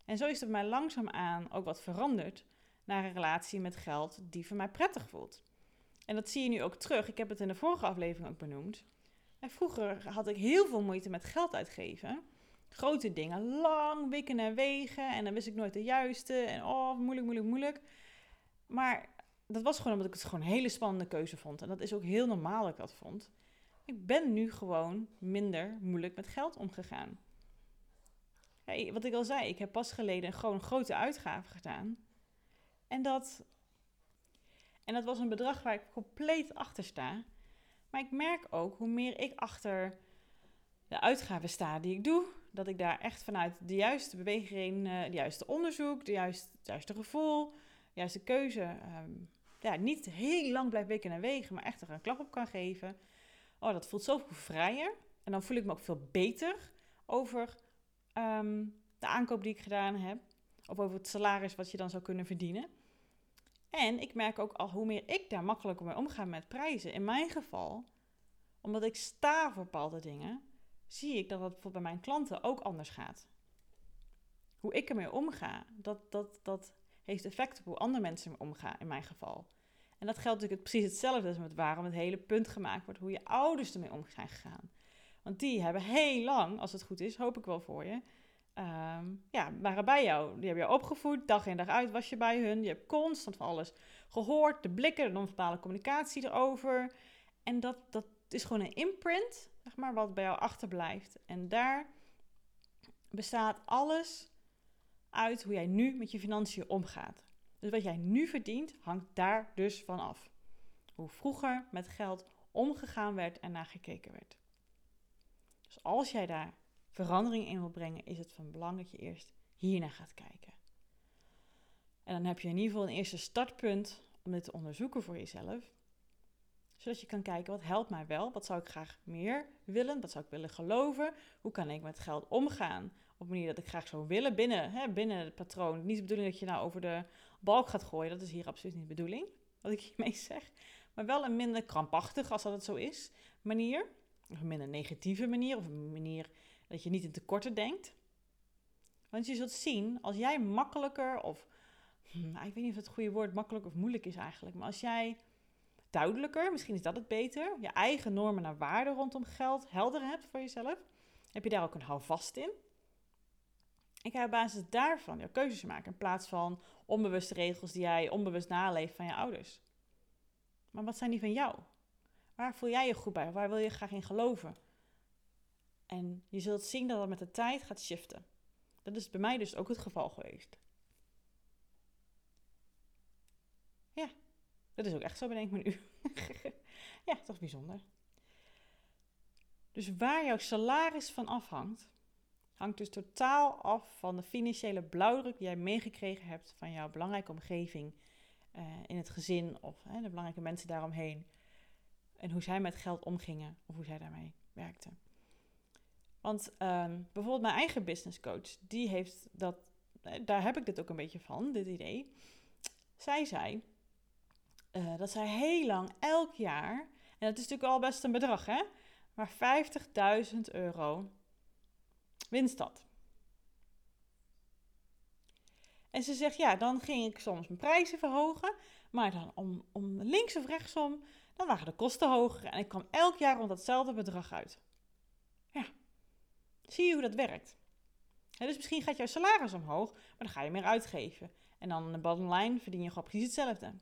En 0.05 0.17
zo 0.17 0.27
is 0.27 0.41
het 0.41 0.51
mij 0.51 0.65
langzaamaan 0.65 1.53
ook 1.53 1.65
wat 1.65 1.83
veranderd 1.83 2.45
naar 2.85 3.05
een 3.05 3.13
relatie 3.13 3.61
met 3.61 3.77
geld 3.77 4.19
die 4.21 4.47
voor 4.47 4.57
mij 4.57 4.69
prettig 4.69 5.09
voelt. 5.09 5.43
En 6.09 6.15
dat 6.15 6.29
zie 6.29 6.43
je 6.43 6.49
nu 6.49 6.63
ook 6.63 6.75
terug. 6.75 7.09
Ik 7.09 7.19
heb 7.19 7.29
het 7.29 7.41
in 7.41 7.49
de 7.49 7.55
vorige 7.55 7.87
aflevering 7.87 8.31
ook 8.31 8.39
benoemd. 8.39 8.85
En 9.39 9.51
vroeger 9.51 10.09
had 10.09 10.29
ik 10.29 10.37
heel 10.37 10.67
veel 10.67 10.83
moeite 10.83 11.09
met 11.09 11.25
geld 11.25 11.55
uitgeven. 11.55 12.23
Grote 12.69 13.13
dingen, 13.13 13.45
lang 13.45 14.11
wikken 14.11 14.39
en 14.39 14.55
wegen. 14.55 15.15
En 15.15 15.25
dan 15.25 15.35
wist 15.35 15.47
ik 15.47 15.55
nooit 15.55 15.73
de 15.73 15.83
juiste. 15.83 16.35
En 16.35 16.65
oh, 16.65 16.99
moeilijk, 16.99 17.27
moeilijk, 17.27 17.47
moeilijk. 17.47 17.81
Maar 18.67 19.09
dat 19.47 19.63
was 19.63 19.77
gewoon 19.77 19.93
omdat 19.93 20.07
ik 20.07 20.15
het 20.15 20.25
gewoon 20.25 20.41
een 20.41 20.53
hele 20.53 20.69
spannende 20.69 21.07
keuze 21.07 21.37
vond. 21.37 21.63
En 21.63 21.69
dat 21.69 21.81
is 21.81 21.93
ook 21.93 22.03
heel 22.03 22.27
normaal 22.27 22.63
dat 22.63 22.73
ik 22.73 22.79
dat 22.79 22.95
vond. 22.95 23.31
Ik 23.85 24.07
ben 24.07 24.33
nu 24.33 24.53
gewoon 24.53 25.09
minder 25.19 25.79
moeilijk 25.81 26.17
met 26.17 26.27
geld 26.27 26.57
omgegaan. 26.57 27.19
wat 28.93 29.05
ik 29.05 29.15
al 29.15 29.25
zei, 29.25 29.49
ik 29.49 29.59
heb 29.59 29.73
pas 29.73 29.93
geleden 29.93 30.33
gewoon 30.33 30.61
grote 30.61 30.95
uitgave 30.95 31.51
gedaan. 31.51 31.97
En 32.87 33.03
dat, 33.03 33.45
en 34.89 34.95
dat 34.95 35.05
was 35.05 35.19
een 35.19 35.29
bedrag 35.29 35.63
waar 35.63 35.75
ik 35.75 35.91
compleet 35.93 36.55
achter 36.55 36.85
sta. 36.85 37.25
Maar 37.91 38.01
ik 38.01 38.11
merk 38.11 38.47
ook 38.51 38.77
hoe 38.79 38.89
meer 38.89 39.21
ik 39.21 39.33
achter 39.37 39.99
de 40.87 41.01
uitgaven 41.01 41.49
sta 41.49 41.79
die 41.79 41.95
ik 41.95 42.05
doe, 42.05 42.25
dat 42.51 42.67
ik 42.67 42.79
daar 42.79 42.99
echt 43.01 43.25
vanuit 43.25 43.55
de 43.61 43.75
juiste 43.75 44.17
beweging, 44.17 44.87
uh, 44.87 45.05
de 45.05 45.11
juiste 45.11 45.47
onderzoek, 45.47 46.05
de 46.05 46.13
juiste, 46.13 46.49
het 46.59 46.67
juiste 46.67 46.95
gevoel, 46.95 47.51
de 47.93 48.01
juiste 48.01 48.21
keuze, 48.21 48.63
ehm, 48.63 49.11
ja, 49.59 49.77
niet 49.77 50.05
heel 50.05 50.53
lang 50.53 50.71
blijf 50.71 50.87
wikken 50.87 51.11
en 51.11 51.21
wegen, 51.21 51.55
maar 51.55 51.65
echt 51.65 51.81
er 51.81 51.91
een 51.91 52.01
klap 52.01 52.21
op 52.21 52.31
kan 52.31 52.47
geven. 52.47 52.97
Oh, 53.59 53.73
dat 53.73 53.89
voelt 53.89 54.03
zoveel 54.03 54.37
vrijer. 54.37 54.95
En 55.25 55.33
dan 55.33 55.43
voel 55.43 55.57
ik 55.57 55.65
me 55.65 55.73
ook 55.73 55.81
veel 55.81 56.09
beter 56.11 56.73
over 57.07 57.55
ehm, 58.13 58.65
de 58.99 59.07
aankoop 59.07 59.43
die 59.43 59.53
ik 59.53 59.61
gedaan 59.61 59.97
heb. 59.97 60.19
Of 60.67 60.79
over 60.79 60.97
het 60.97 61.09
salaris 61.09 61.55
wat 61.55 61.71
je 61.71 61.77
dan 61.77 61.91
zou 61.91 62.03
kunnen 62.03 62.27
verdienen. 62.27 62.78
En 63.71 63.99
ik 63.99 64.15
merk 64.15 64.39
ook 64.39 64.53
al 64.53 64.71
hoe 64.71 64.87
meer 64.87 65.03
ik 65.09 65.31
daar 65.31 65.45
makkelijker 65.45 65.87
mee 65.87 65.97
omga 65.97 66.25
met 66.25 66.49
prijzen. 66.49 66.93
In 66.93 67.05
mijn 67.05 67.31
geval, 67.31 67.89
omdat 68.61 68.83
ik 68.83 68.97
sta 68.97 69.53
voor 69.53 69.65
bepaalde 69.65 70.01
dingen, 70.01 70.43
zie 70.87 71.17
ik 71.17 71.29
dat 71.29 71.41
het 71.41 71.53
bijvoorbeeld 71.53 71.83
bij 71.83 71.93
mijn 71.93 72.03
klanten 72.03 72.43
ook 72.43 72.61
anders 72.61 72.89
gaat. 72.89 73.29
Hoe 74.61 74.75
ik 74.75 74.89
ermee 74.89 75.13
omga, 75.13 75.67
dat, 75.71 76.11
dat, 76.13 76.41
dat 76.43 76.75
heeft 77.05 77.25
effect 77.25 77.59
op 77.59 77.65
hoe 77.65 77.77
andere 77.77 78.03
mensen 78.03 78.33
ermee 78.33 78.49
omgaan, 78.49 78.77
in 78.79 78.87
mijn 78.87 79.03
geval. 79.03 79.51
En 79.99 80.07
dat 80.07 80.19
geldt 80.19 80.41
natuurlijk 80.41 80.71
precies 80.71 80.91
hetzelfde 80.91 81.29
als 81.29 81.39
met 81.39 81.55
waarom 81.55 81.85
het 81.85 81.95
hele 81.95 82.19
punt 82.19 82.49
gemaakt 82.49 82.85
wordt, 82.85 83.01
hoe 83.01 83.11
je 83.11 83.25
ouders 83.25 83.75
ermee 83.75 83.93
om 83.93 84.07
zijn 84.07 84.29
gegaan. 84.29 84.71
Want 85.23 85.39
die 85.39 85.63
hebben 85.63 85.83
heel 85.83 86.25
lang, 86.25 86.61
als 86.61 86.73
het 86.73 86.83
goed 86.83 87.01
is, 87.01 87.17
hoop 87.17 87.39
ik 87.39 87.45
wel 87.45 87.61
voor 87.61 87.85
je, 87.85 88.03
um, 88.59 89.25
ja, 89.31 89.53
waren 89.61 89.85
bij 89.85 90.05
jou. 90.05 90.39
Die 90.39 90.47
hebben 90.49 90.67
je 90.67 90.73
opgevoed, 90.73 91.29
dag 91.29 91.47
in 91.47 91.57
dag 91.57 91.67
uit 91.67 91.91
was 91.91 92.09
je 92.09 92.17
bij 92.17 92.41
hun. 92.41 92.63
Je 92.63 92.69
hebt 92.69 92.87
constant 92.87 93.37
van 93.37 93.47
alles 93.47 93.73
gehoord, 94.09 94.63
de 94.63 94.71
blikken, 94.71 95.07
de 95.07 95.13
non-verbale 95.13 95.61
communicatie 95.61 96.25
erover. 96.25 96.93
En 97.43 97.61
dat, 97.61 97.77
dat 97.91 98.07
is 98.29 98.45
gewoon 98.45 98.63
een 98.63 98.75
imprint, 98.75 99.51
zeg 99.65 99.77
maar, 99.77 99.95
wat 99.95 100.15
bij 100.15 100.25
jou 100.25 100.39
achterblijft. 100.39 101.19
En 101.27 101.49
daar 101.49 101.87
bestaat 103.11 103.61
alles 103.65 104.33
uit 105.11 105.43
hoe 105.43 105.53
jij 105.53 105.67
nu 105.67 105.95
met 105.97 106.11
je 106.11 106.21
financiën 106.21 106.69
omgaat. 106.69 107.25
Dus 107.59 107.71
wat 107.71 107.83
jij 107.83 107.97
nu 107.97 108.27
verdient, 108.27 108.75
hangt 108.81 109.07
daar 109.13 109.53
dus 109.55 109.85
van 109.85 110.01
af. 110.01 110.31
Hoe 110.95 111.09
vroeger 111.09 111.69
met 111.71 111.89
geld 111.89 112.27
omgegaan 112.51 113.15
werd 113.15 113.39
en 113.39 113.53
naar 113.53 113.67
gekeken 113.67 114.13
werd. 114.13 114.39
Dus 115.63 115.83
als 115.83 116.11
jij 116.11 116.27
daar 116.27 116.55
verandering 117.05 117.49
in 117.49 117.61
wil 117.61 117.71
brengen, 117.71 118.05
is 118.05 118.19
het 118.19 118.33
van 118.33 118.51
belang 118.51 118.77
dat 118.77 118.91
je 118.91 118.97
eerst 118.97 119.33
hiernaar 119.55 119.91
gaat 119.91 120.15
kijken. 120.15 120.53
En 122.05 122.15
dan 122.15 122.25
heb 122.25 122.41
je 122.41 122.49
in 122.49 122.57
ieder 122.57 122.71
geval 122.71 122.89
een 122.89 122.97
eerste 122.97 123.19
startpunt 123.19 124.03
om 124.23 124.33
dit 124.33 124.45
te 124.45 124.53
onderzoeken 124.53 125.03
voor 125.03 125.17
jezelf. 125.17 125.73
Zodat 126.77 127.01
je 127.01 127.07
kan 127.07 127.23
kijken, 127.23 127.53
wat 127.53 127.63
helpt 127.63 127.91
mij 127.91 128.07
wel? 128.07 128.33
Wat 128.33 128.45
zou 128.45 128.61
ik 128.61 128.69
graag 128.69 128.99
meer 129.03 129.49
willen? 129.65 130.01
Wat 130.01 130.11
zou 130.11 130.25
ik 130.25 130.31
willen 130.31 130.49
geloven? 130.49 131.15
Hoe 131.41 131.53
kan 131.53 131.71
ik 131.71 131.83
met 131.83 131.99
geld 131.99 132.29
omgaan? 132.29 132.93
Op 133.17 133.21
een 133.21 133.29
manier 133.29 133.47
dat 133.47 133.59
ik 133.59 133.69
graag 133.69 133.89
zou 133.89 134.07
willen 134.07 134.35
binnen, 134.35 134.71
hè, 134.71 134.89
binnen 134.89 135.17
het 135.17 135.35
patroon. 135.35 135.87
Niet 135.87 135.97
de 135.97 136.03
bedoeling 136.03 136.31
dat 136.31 136.41
je 136.41 136.47
nou 136.47 136.65
over 136.65 136.81
de 136.81 137.05
balk 137.41 137.69
gaat 137.69 137.85
gooien. 137.85 138.11
Dat 138.11 138.23
is 138.23 138.31
hier 138.31 138.47
absoluut 138.47 138.75
niet 138.75 138.89
de 138.89 138.95
bedoeling, 138.95 139.27
wat 139.61 139.73
ik 139.73 139.81
hiermee 139.81 140.15
zeg. 140.31 140.51
Maar 140.95 141.07
wel 141.07 141.25
een 141.25 141.37
minder 141.37 141.63
krampachtig, 141.63 142.31
als 142.31 142.43
dat 142.43 142.53
het 142.53 142.65
zo 142.65 142.75
is, 142.75 143.11
manier. 143.43 143.87
Of 144.29 144.41
een 144.41 144.47
minder 144.47 144.69
negatieve 144.69 145.27
manier. 145.27 145.57
Of 145.57 145.65
een 145.65 145.93
manier 145.93 146.31
dat 146.69 146.83
je 146.83 146.91
niet 146.91 147.05
in 147.05 147.13
tekorten 147.13 147.55
denkt. 147.55 147.95
Want 149.09 149.27
je 149.27 149.35
zult 149.35 149.51
zien, 149.51 149.99
als 150.03 150.17
jij 150.17 150.41
makkelijker 150.41 151.21
of... 151.21 151.47
Hm, 152.03 152.37
ik 152.37 152.55
weet 152.55 152.65
niet 152.65 152.71
of 152.71 152.77
het 152.77 152.89
goede 152.89 153.11
woord 153.11 153.35
makkelijk 153.35 153.67
of 153.67 153.75
moeilijk 153.75 154.07
is 154.07 154.17
eigenlijk. 154.17 154.57
Maar 154.57 154.67
als 154.67 154.81
jij 154.81 155.17
duidelijker, 155.91 156.53
misschien 156.53 156.75
is 156.75 156.83
dat 156.83 156.97
het 156.97 157.09
beter, 157.09 157.57
je 157.61 157.69
eigen 157.69 158.13
normen 158.13 158.45
en 158.45 158.59
waarden 158.59 158.95
rondom 158.95 159.25
geld 159.25 159.71
helder 159.71 160.01
hebt 160.01 160.27
voor 160.27 160.41
jezelf, 160.41 160.79
heb 161.31 161.45
je 161.45 161.51
daar 161.51 161.63
ook 161.63 161.75
een 161.75 161.83
houvast 161.83 162.37
in. 162.37 162.51
Ik 164.03 164.13
ga 164.13 164.25
op 164.25 164.31
basis 164.31 164.63
daarvan 164.71 165.19
jouw 165.19 165.29
keuzes 165.29 165.63
maken 165.63 165.93
in 165.93 165.99
plaats 165.99 166.29
van 166.29 166.63
onbewuste 166.87 167.35
regels 167.35 167.73
die 167.73 167.83
jij 167.83 168.11
onbewust 168.11 168.49
naleeft 168.49 168.97
van 168.97 169.07
je 169.07 169.15
ouders. 169.15 169.61
Maar 170.71 170.85
wat 170.85 170.97
zijn 170.97 171.11
die 171.11 171.21
van 171.21 171.33
jou? 171.33 171.59
Waar 172.35 172.55
voel 172.55 172.71
jij 172.71 172.87
je 172.87 172.95
goed 172.95 173.13
bij? 173.13 173.33
Waar 173.33 173.49
wil 173.49 173.59
je 173.59 173.69
graag 173.69 173.91
in 173.91 174.03
geloven? 174.03 174.57
En 175.89 176.25
je 176.29 176.41
zult 176.41 176.63
zien 176.63 176.89
dat 176.89 177.01
het 177.01 177.09
met 177.09 177.19
de 177.19 177.31
tijd 177.31 177.63
gaat 177.63 177.81
shiften. 177.81 178.27
Dat 178.83 178.95
is 178.95 179.11
bij 179.11 179.21
mij 179.21 179.39
dus 179.39 179.57
ook 179.57 179.69
het 179.69 179.79
geval 179.79 180.09
geweest. 180.09 180.59
Ja, 183.93 184.09
dat 184.75 184.87
is 184.87 184.95
ook 184.95 185.03
echt 185.03 185.19
zo, 185.19 185.29
bedenk 185.29 185.51
me 185.51 185.59
nu. 185.63 185.91
ja, 187.09 187.17
toch 187.25 187.39
bijzonder. 187.39 187.81
Dus 189.73 189.97
waar 189.97 190.25
jouw 190.25 190.39
salaris 190.39 191.11
van 191.11 191.27
afhangt, 191.27 191.89
hangt 192.55 192.79
dus 192.79 192.91
totaal 192.91 193.63
af 193.63 193.99
van 193.99 194.17
de 194.17 194.23
financiële 194.23 194.83
blauwdruk 194.83 195.39
die 195.39 195.47
jij 195.47 195.57
meegekregen 195.57 196.27
hebt 196.27 196.55
van 196.59 196.73
jouw 196.73 196.91
belangrijke 196.91 197.31
omgeving 197.31 197.95
uh, 198.57 198.63
in 198.87 198.97
het 198.97 199.11
gezin 199.11 199.63
of 199.63 199.83
de 199.83 200.09
belangrijke 200.09 200.41
mensen 200.41 200.69
daaromheen. 200.69 201.27
En 202.17 202.31
hoe 202.31 202.43
zij 202.43 202.61
met 202.61 202.75
geld 202.75 203.05
omgingen 203.05 203.59
of 203.67 203.75
hoe 203.75 203.85
zij 203.85 203.99
daarmee 203.99 204.35
werkten. 204.53 204.99
Want 206.21 206.53
um, 206.59 207.09
bijvoorbeeld 207.13 207.43
mijn 207.43 207.55
eigen 207.55 207.85
business 207.85 208.21
coach, 208.21 208.57
die 208.61 208.89
heeft 208.89 209.29
dat, 209.33 209.57
eh, 210.03 210.21
daar 210.25 210.43
heb 210.43 210.57
ik 210.57 210.67
dit 210.67 210.81
ook 210.81 210.89
een 210.89 210.97
beetje 210.97 211.21
van, 211.21 211.53
dit 211.53 211.67
idee. 211.67 212.13
Zij 212.97 213.25
zei 213.25 213.63
uh, 214.73 214.97
dat 214.97 215.11
zij 215.11 215.27
heel 215.27 215.67
lang 215.67 215.93
elk 215.99 216.35
jaar, 216.35 216.79
en 217.19 217.29
dat 217.29 217.39
is 217.39 217.49
natuurlijk 217.49 217.73
al 217.73 217.79
best 217.79 218.05
een 218.05 218.13
bedrag 218.13 218.47
hè, 218.47 218.63
maar 219.15 219.33
50.000 220.33 220.41
euro 220.53 221.11
winst 222.31 222.59
had. 222.59 222.87
En 225.91 226.03
ze 226.03 226.15
zegt, 226.15 226.37
ja, 226.37 226.57
dan 226.57 226.81
ging 226.81 227.07
ik 227.07 227.19
soms 227.19 227.49
mijn 227.49 227.61
prijzen 227.61 227.99
verhogen, 227.99 228.55
maar 228.91 229.11
dan 229.11 229.33
om, 229.35 229.65
om 229.73 230.03
links 230.03 230.37
of 230.37 230.47
rechtsom, 230.47 231.03
dan 231.37 231.47
waren 231.47 231.65
de 231.65 231.73
kosten 231.73 232.11
hoger 232.11 232.45
en 232.45 232.59
ik 232.59 232.69
kwam 232.69 232.87
elk 232.91 233.19
jaar 233.19 233.37
rond 233.37 233.49
datzelfde 233.49 233.93
bedrag 233.93 234.33
uit. 234.33 234.59
Zie 236.69 236.87
je 236.87 236.93
hoe 236.93 237.03
dat 237.03 237.15
werkt? 237.15 237.57
dus 238.47 238.57
misschien 238.57 238.83
gaat 238.83 238.97
jouw 238.97 239.07
salaris 239.07 239.53
omhoog, 239.53 239.93
maar 239.93 240.15
dan 240.19 240.29
ga 240.29 240.43
je 240.43 240.51
meer 240.51 240.65
uitgeven. 240.65 241.31
En 241.59 241.69
dan 241.69 241.93
de 241.93 241.99
bottom 241.99 242.33
line 242.33 242.59
verdien 242.59 242.83
je 242.83 242.89
gewoon 242.89 243.05
precies 243.05 243.25
hetzelfde. 243.25 243.75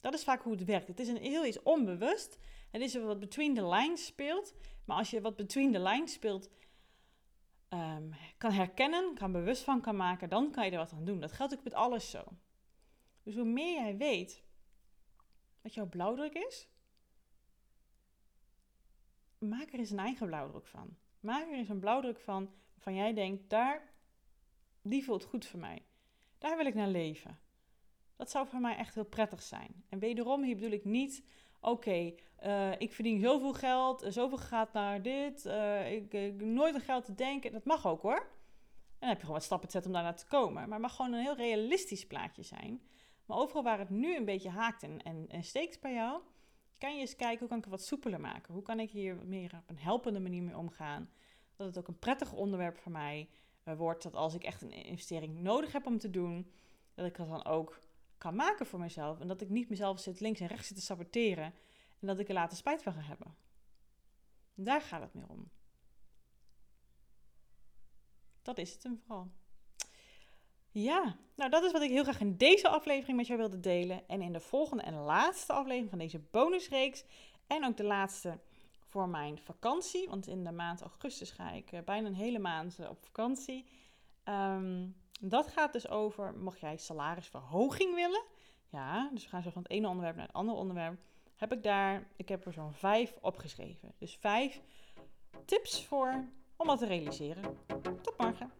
Dat 0.00 0.14
is 0.14 0.24
vaak 0.24 0.42
hoe 0.42 0.52
het 0.52 0.64
werkt. 0.64 0.88
Het 0.88 1.00
is 1.00 1.08
een 1.08 1.16
heel 1.16 1.44
iets 1.44 1.62
onbewust. 1.62 2.38
Het 2.70 2.82
is 2.82 2.94
wat 2.94 3.20
between 3.20 3.54
the 3.54 3.68
lines 3.68 4.06
speelt. 4.06 4.54
Maar 4.84 4.96
als 4.96 5.10
je 5.10 5.20
wat 5.20 5.36
between 5.36 5.72
the 5.72 5.80
lines 5.80 6.12
speelt, 6.12 6.50
um, 7.68 8.14
kan 8.38 8.52
herkennen, 8.52 9.14
kan 9.14 9.32
bewust 9.32 9.62
van 9.62 9.80
kan 9.80 9.96
maken, 9.96 10.28
dan 10.28 10.50
kan 10.50 10.64
je 10.64 10.70
er 10.70 10.78
wat 10.78 10.92
aan 10.92 11.04
doen. 11.04 11.20
Dat 11.20 11.32
geldt 11.32 11.54
ook 11.54 11.64
met 11.64 11.74
alles 11.74 12.10
zo. 12.10 12.24
Dus 13.22 13.34
hoe 13.34 13.44
meer 13.44 13.74
jij 13.74 13.96
weet 13.96 14.42
wat 15.62 15.74
jouw 15.74 15.88
blauwdruk 15.88 16.34
is, 16.34 16.68
maak 19.38 19.72
er 19.72 19.78
eens 19.78 19.90
een 19.90 19.98
eigen 19.98 20.26
blauwdruk 20.26 20.66
van. 20.66 20.96
Maak 21.20 21.46
er 21.46 21.52
eens 21.52 21.68
een 21.68 21.80
blauwdruk 21.80 22.20
van 22.20 22.50
waarvan 22.74 22.94
jij 22.94 23.14
denkt, 23.14 23.50
daar, 23.50 23.92
die 24.82 25.04
voelt 25.04 25.24
goed 25.24 25.46
voor 25.46 25.60
mij. 25.60 25.82
Daar 26.38 26.56
wil 26.56 26.66
ik 26.66 26.74
naar 26.74 26.88
leven. 26.88 27.38
Dat 28.16 28.30
zou 28.30 28.46
voor 28.46 28.60
mij 28.60 28.76
echt 28.76 28.94
heel 28.94 29.04
prettig 29.04 29.42
zijn. 29.42 29.84
En 29.88 29.98
wederom, 29.98 30.42
hier 30.42 30.54
bedoel 30.54 30.70
ik 30.70 30.84
niet 30.84 31.24
oké, 31.60 32.14
eh, 32.36 32.80
ik 32.80 32.92
verdien 32.92 33.20
zoveel 33.20 33.52
geld, 33.52 34.04
zoveel 34.08 34.38
gaat 34.38 34.72
naar 34.72 35.02
dit, 35.02 35.46
uh, 35.46 35.92
ik, 35.92 36.42
nooit 36.42 36.74
aan 36.74 36.80
geld 36.80 37.04
te 37.04 37.14
denken. 37.14 37.52
Dat 37.52 37.64
mag 37.64 37.86
ook 37.86 38.02
hoor. 38.02 38.18
En 38.18 38.98
dan 38.98 39.08
heb 39.08 39.16
je 39.16 39.24
gewoon 39.24 39.36
wat 39.36 39.44
stappen 39.44 39.68
te 39.68 39.72
zetten 39.72 39.90
om 39.90 39.96
daar 39.96 40.06
naar 40.06 40.16
te 40.16 40.26
komen. 40.26 40.62
Maar 40.62 40.78
het 40.78 40.80
mag 40.80 40.96
gewoon 40.96 41.12
een 41.12 41.22
heel 41.22 41.36
realistisch 41.36 42.06
plaatje 42.06 42.42
zijn. 42.42 42.82
Maar 43.26 43.38
overal 43.38 43.62
waar 43.62 43.78
het 43.78 43.90
nu 43.90 44.16
een 44.16 44.24
beetje 44.24 44.48
haakt 44.48 44.82
en, 44.82 45.28
en 45.28 45.44
steekt 45.44 45.80
bij 45.80 45.94
jou, 45.94 46.22
kan 46.80 46.94
je 46.94 47.00
eens 47.00 47.16
kijken 47.16 47.38
hoe 47.38 47.48
kan 47.48 47.58
ik 47.58 47.64
het 47.64 47.72
wat 47.72 47.84
soepeler 47.84 48.20
maken? 48.20 48.54
Hoe 48.54 48.62
kan 48.62 48.80
ik 48.80 48.90
hier 48.90 49.16
meer 49.24 49.56
op 49.56 49.70
een 49.70 49.78
helpende 49.78 50.20
manier 50.20 50.42
mee 50.42 50.56
omgaan? 50.56 51.10
Dat 51.56 51.66
het 51.66 51.78
ook 51.78 51.88
een 51.88 51.98
prettig 51.98 52.32
onderwerp 52.32 52.78
voor 52.78 52.92
mij 52.92 53.28
uh, 53.64 53.76
wordt. 53.76 54.02
Dat 54.02 54.14
als 54.14 54.34
ik 54.34 54.44
echt 54.44 54.62
een 54.62 54.72
investering 54.72 55.40
nodig 55.40 55.72
heb 55.72 55.86
om 55.86 55.98
te 55.98 56.10
doen, 56.10 56.52
dat 56.94 57.06
ik 57.06 57.16
dat 57.16 57.28
dan 57.28 57.44
ook 57.44 57.80
kan 58.18 58.34
maken 58.34 58.66
voor 58.66 58.80
mezelf. 58.80 59.20
En 59.20 59.28
dat 59.28 59.40
ik 59.40 59.48
niet 59.48 59.68
mezelf 59.68 60.00
zit 60.00 60.20
links 60.20 60.40
en 60.40 60.46
rechts 60.46 60.66
zit 60.66 60.76
te 60.76 60.82
saboteren. 60.82 61.54
En 62.00 62.06
dat 62.06 62.18
ik 62.18 62.28
er 62.28 62.34
later 62.34 62.56
spijt 62.56 62.82
van 62.82 62.92
ga 62.92 63.00
hebben. 63.00 63.34
Daar 64.54 64.80
gaat 64.80 65.00
het 65.00 65.14
meer 65.14 65.28
om. 65.28 65.50
Dat 68.42 68.58
is 68.58 68.72
het 68.72 68.82
hem 68.82 68.98
vooral. 68.98 69.30
Ja, 70.72 71.16
nou 71.36 71.50
dat 71.50 71.62
is 71.62 71.72
wat 71.72 71.82
ik 71.82 71.90
heel 71.90 72.02
graag 72.02 72.20
in 72.20 72.36
deze 72.36 72.68
aflevering 72.68 73.16
met 73.16 73.26
jou 73.26 73.38
wilde 73.38 73.60
delen. 73.60 74.08
En 74.08 74.22
in 74.22 74.32
de 74.32 74.40
volgende 74.40 74.82
en 74.82 74.94
laatste 74.94 75.52
aflevering 75.52 75.90
van 75.90 75.98
deze 75.98 76.18
bonusreeks. 76.18 77.04
En 77.46 77.64
ook 77.64 77.76
de 77.76 77.84
laatste 77.84 78.38
voor 78.86 79.08
mijn 79.08 79.38
vakantie. 79.38 80.08
Want 80.08 80.26
in 80.26 80.44
de 80.44 80.52
maand 80.52 80.80
augustus 80.80 81.30
ga 81.30 81.50
ik 81.50 81.72
eh, 81.72 81.80
bijna 81.84 82.06
een 82.06 82.14
hele 82.14 82.38
maand 82.38 82.78
eh, 82.78 82.88
op 82.88 83.04
vakantie. 83.04 83.66
Ehm, 84.24 84.86
dat 85.20 85.46
gaat 85.46 85.72
dus 85.72 85.88
over, 85.88 86.34
mocht 86.34 86.60
jij 86.60 86.76
salarisverhoging 86.76 87.94
willen. 87.94 88.22
Ja, 88.68 89.10
dus 89.12 89.24
we 89.24 89.28
gaan 89.28 89.42
zo 89.42 89.50
van 89.50 89.62
het 89.62 89.70
ene 89.70 89.88
onderwerp 89.88 90.16
naar 90.16 90.26
het 90.26 90.34
andere 90.34 90.58
onderwerp. 90.58 90.98
Heb 91.36 91.52
ik 91.52 91.62
daar, 91.62 92.08
ik 92.16 92.28
heb 92.28 92.46
er 92.46 92.52
zo'n 92.52 92.74
vijf 92.74 93.16
opgeschreven. 93.20 93.94
Dus 93.98 94.16
vijf 94.20 94.60
tips 95.44 95.84
voor 95.84 96.28
om 96.56 96.66
dat 96.66 96.78
te 96.78 96.86
realiseren. 96.86 97.58
Tot 98.02 98.18
morgen. 98.18 98.59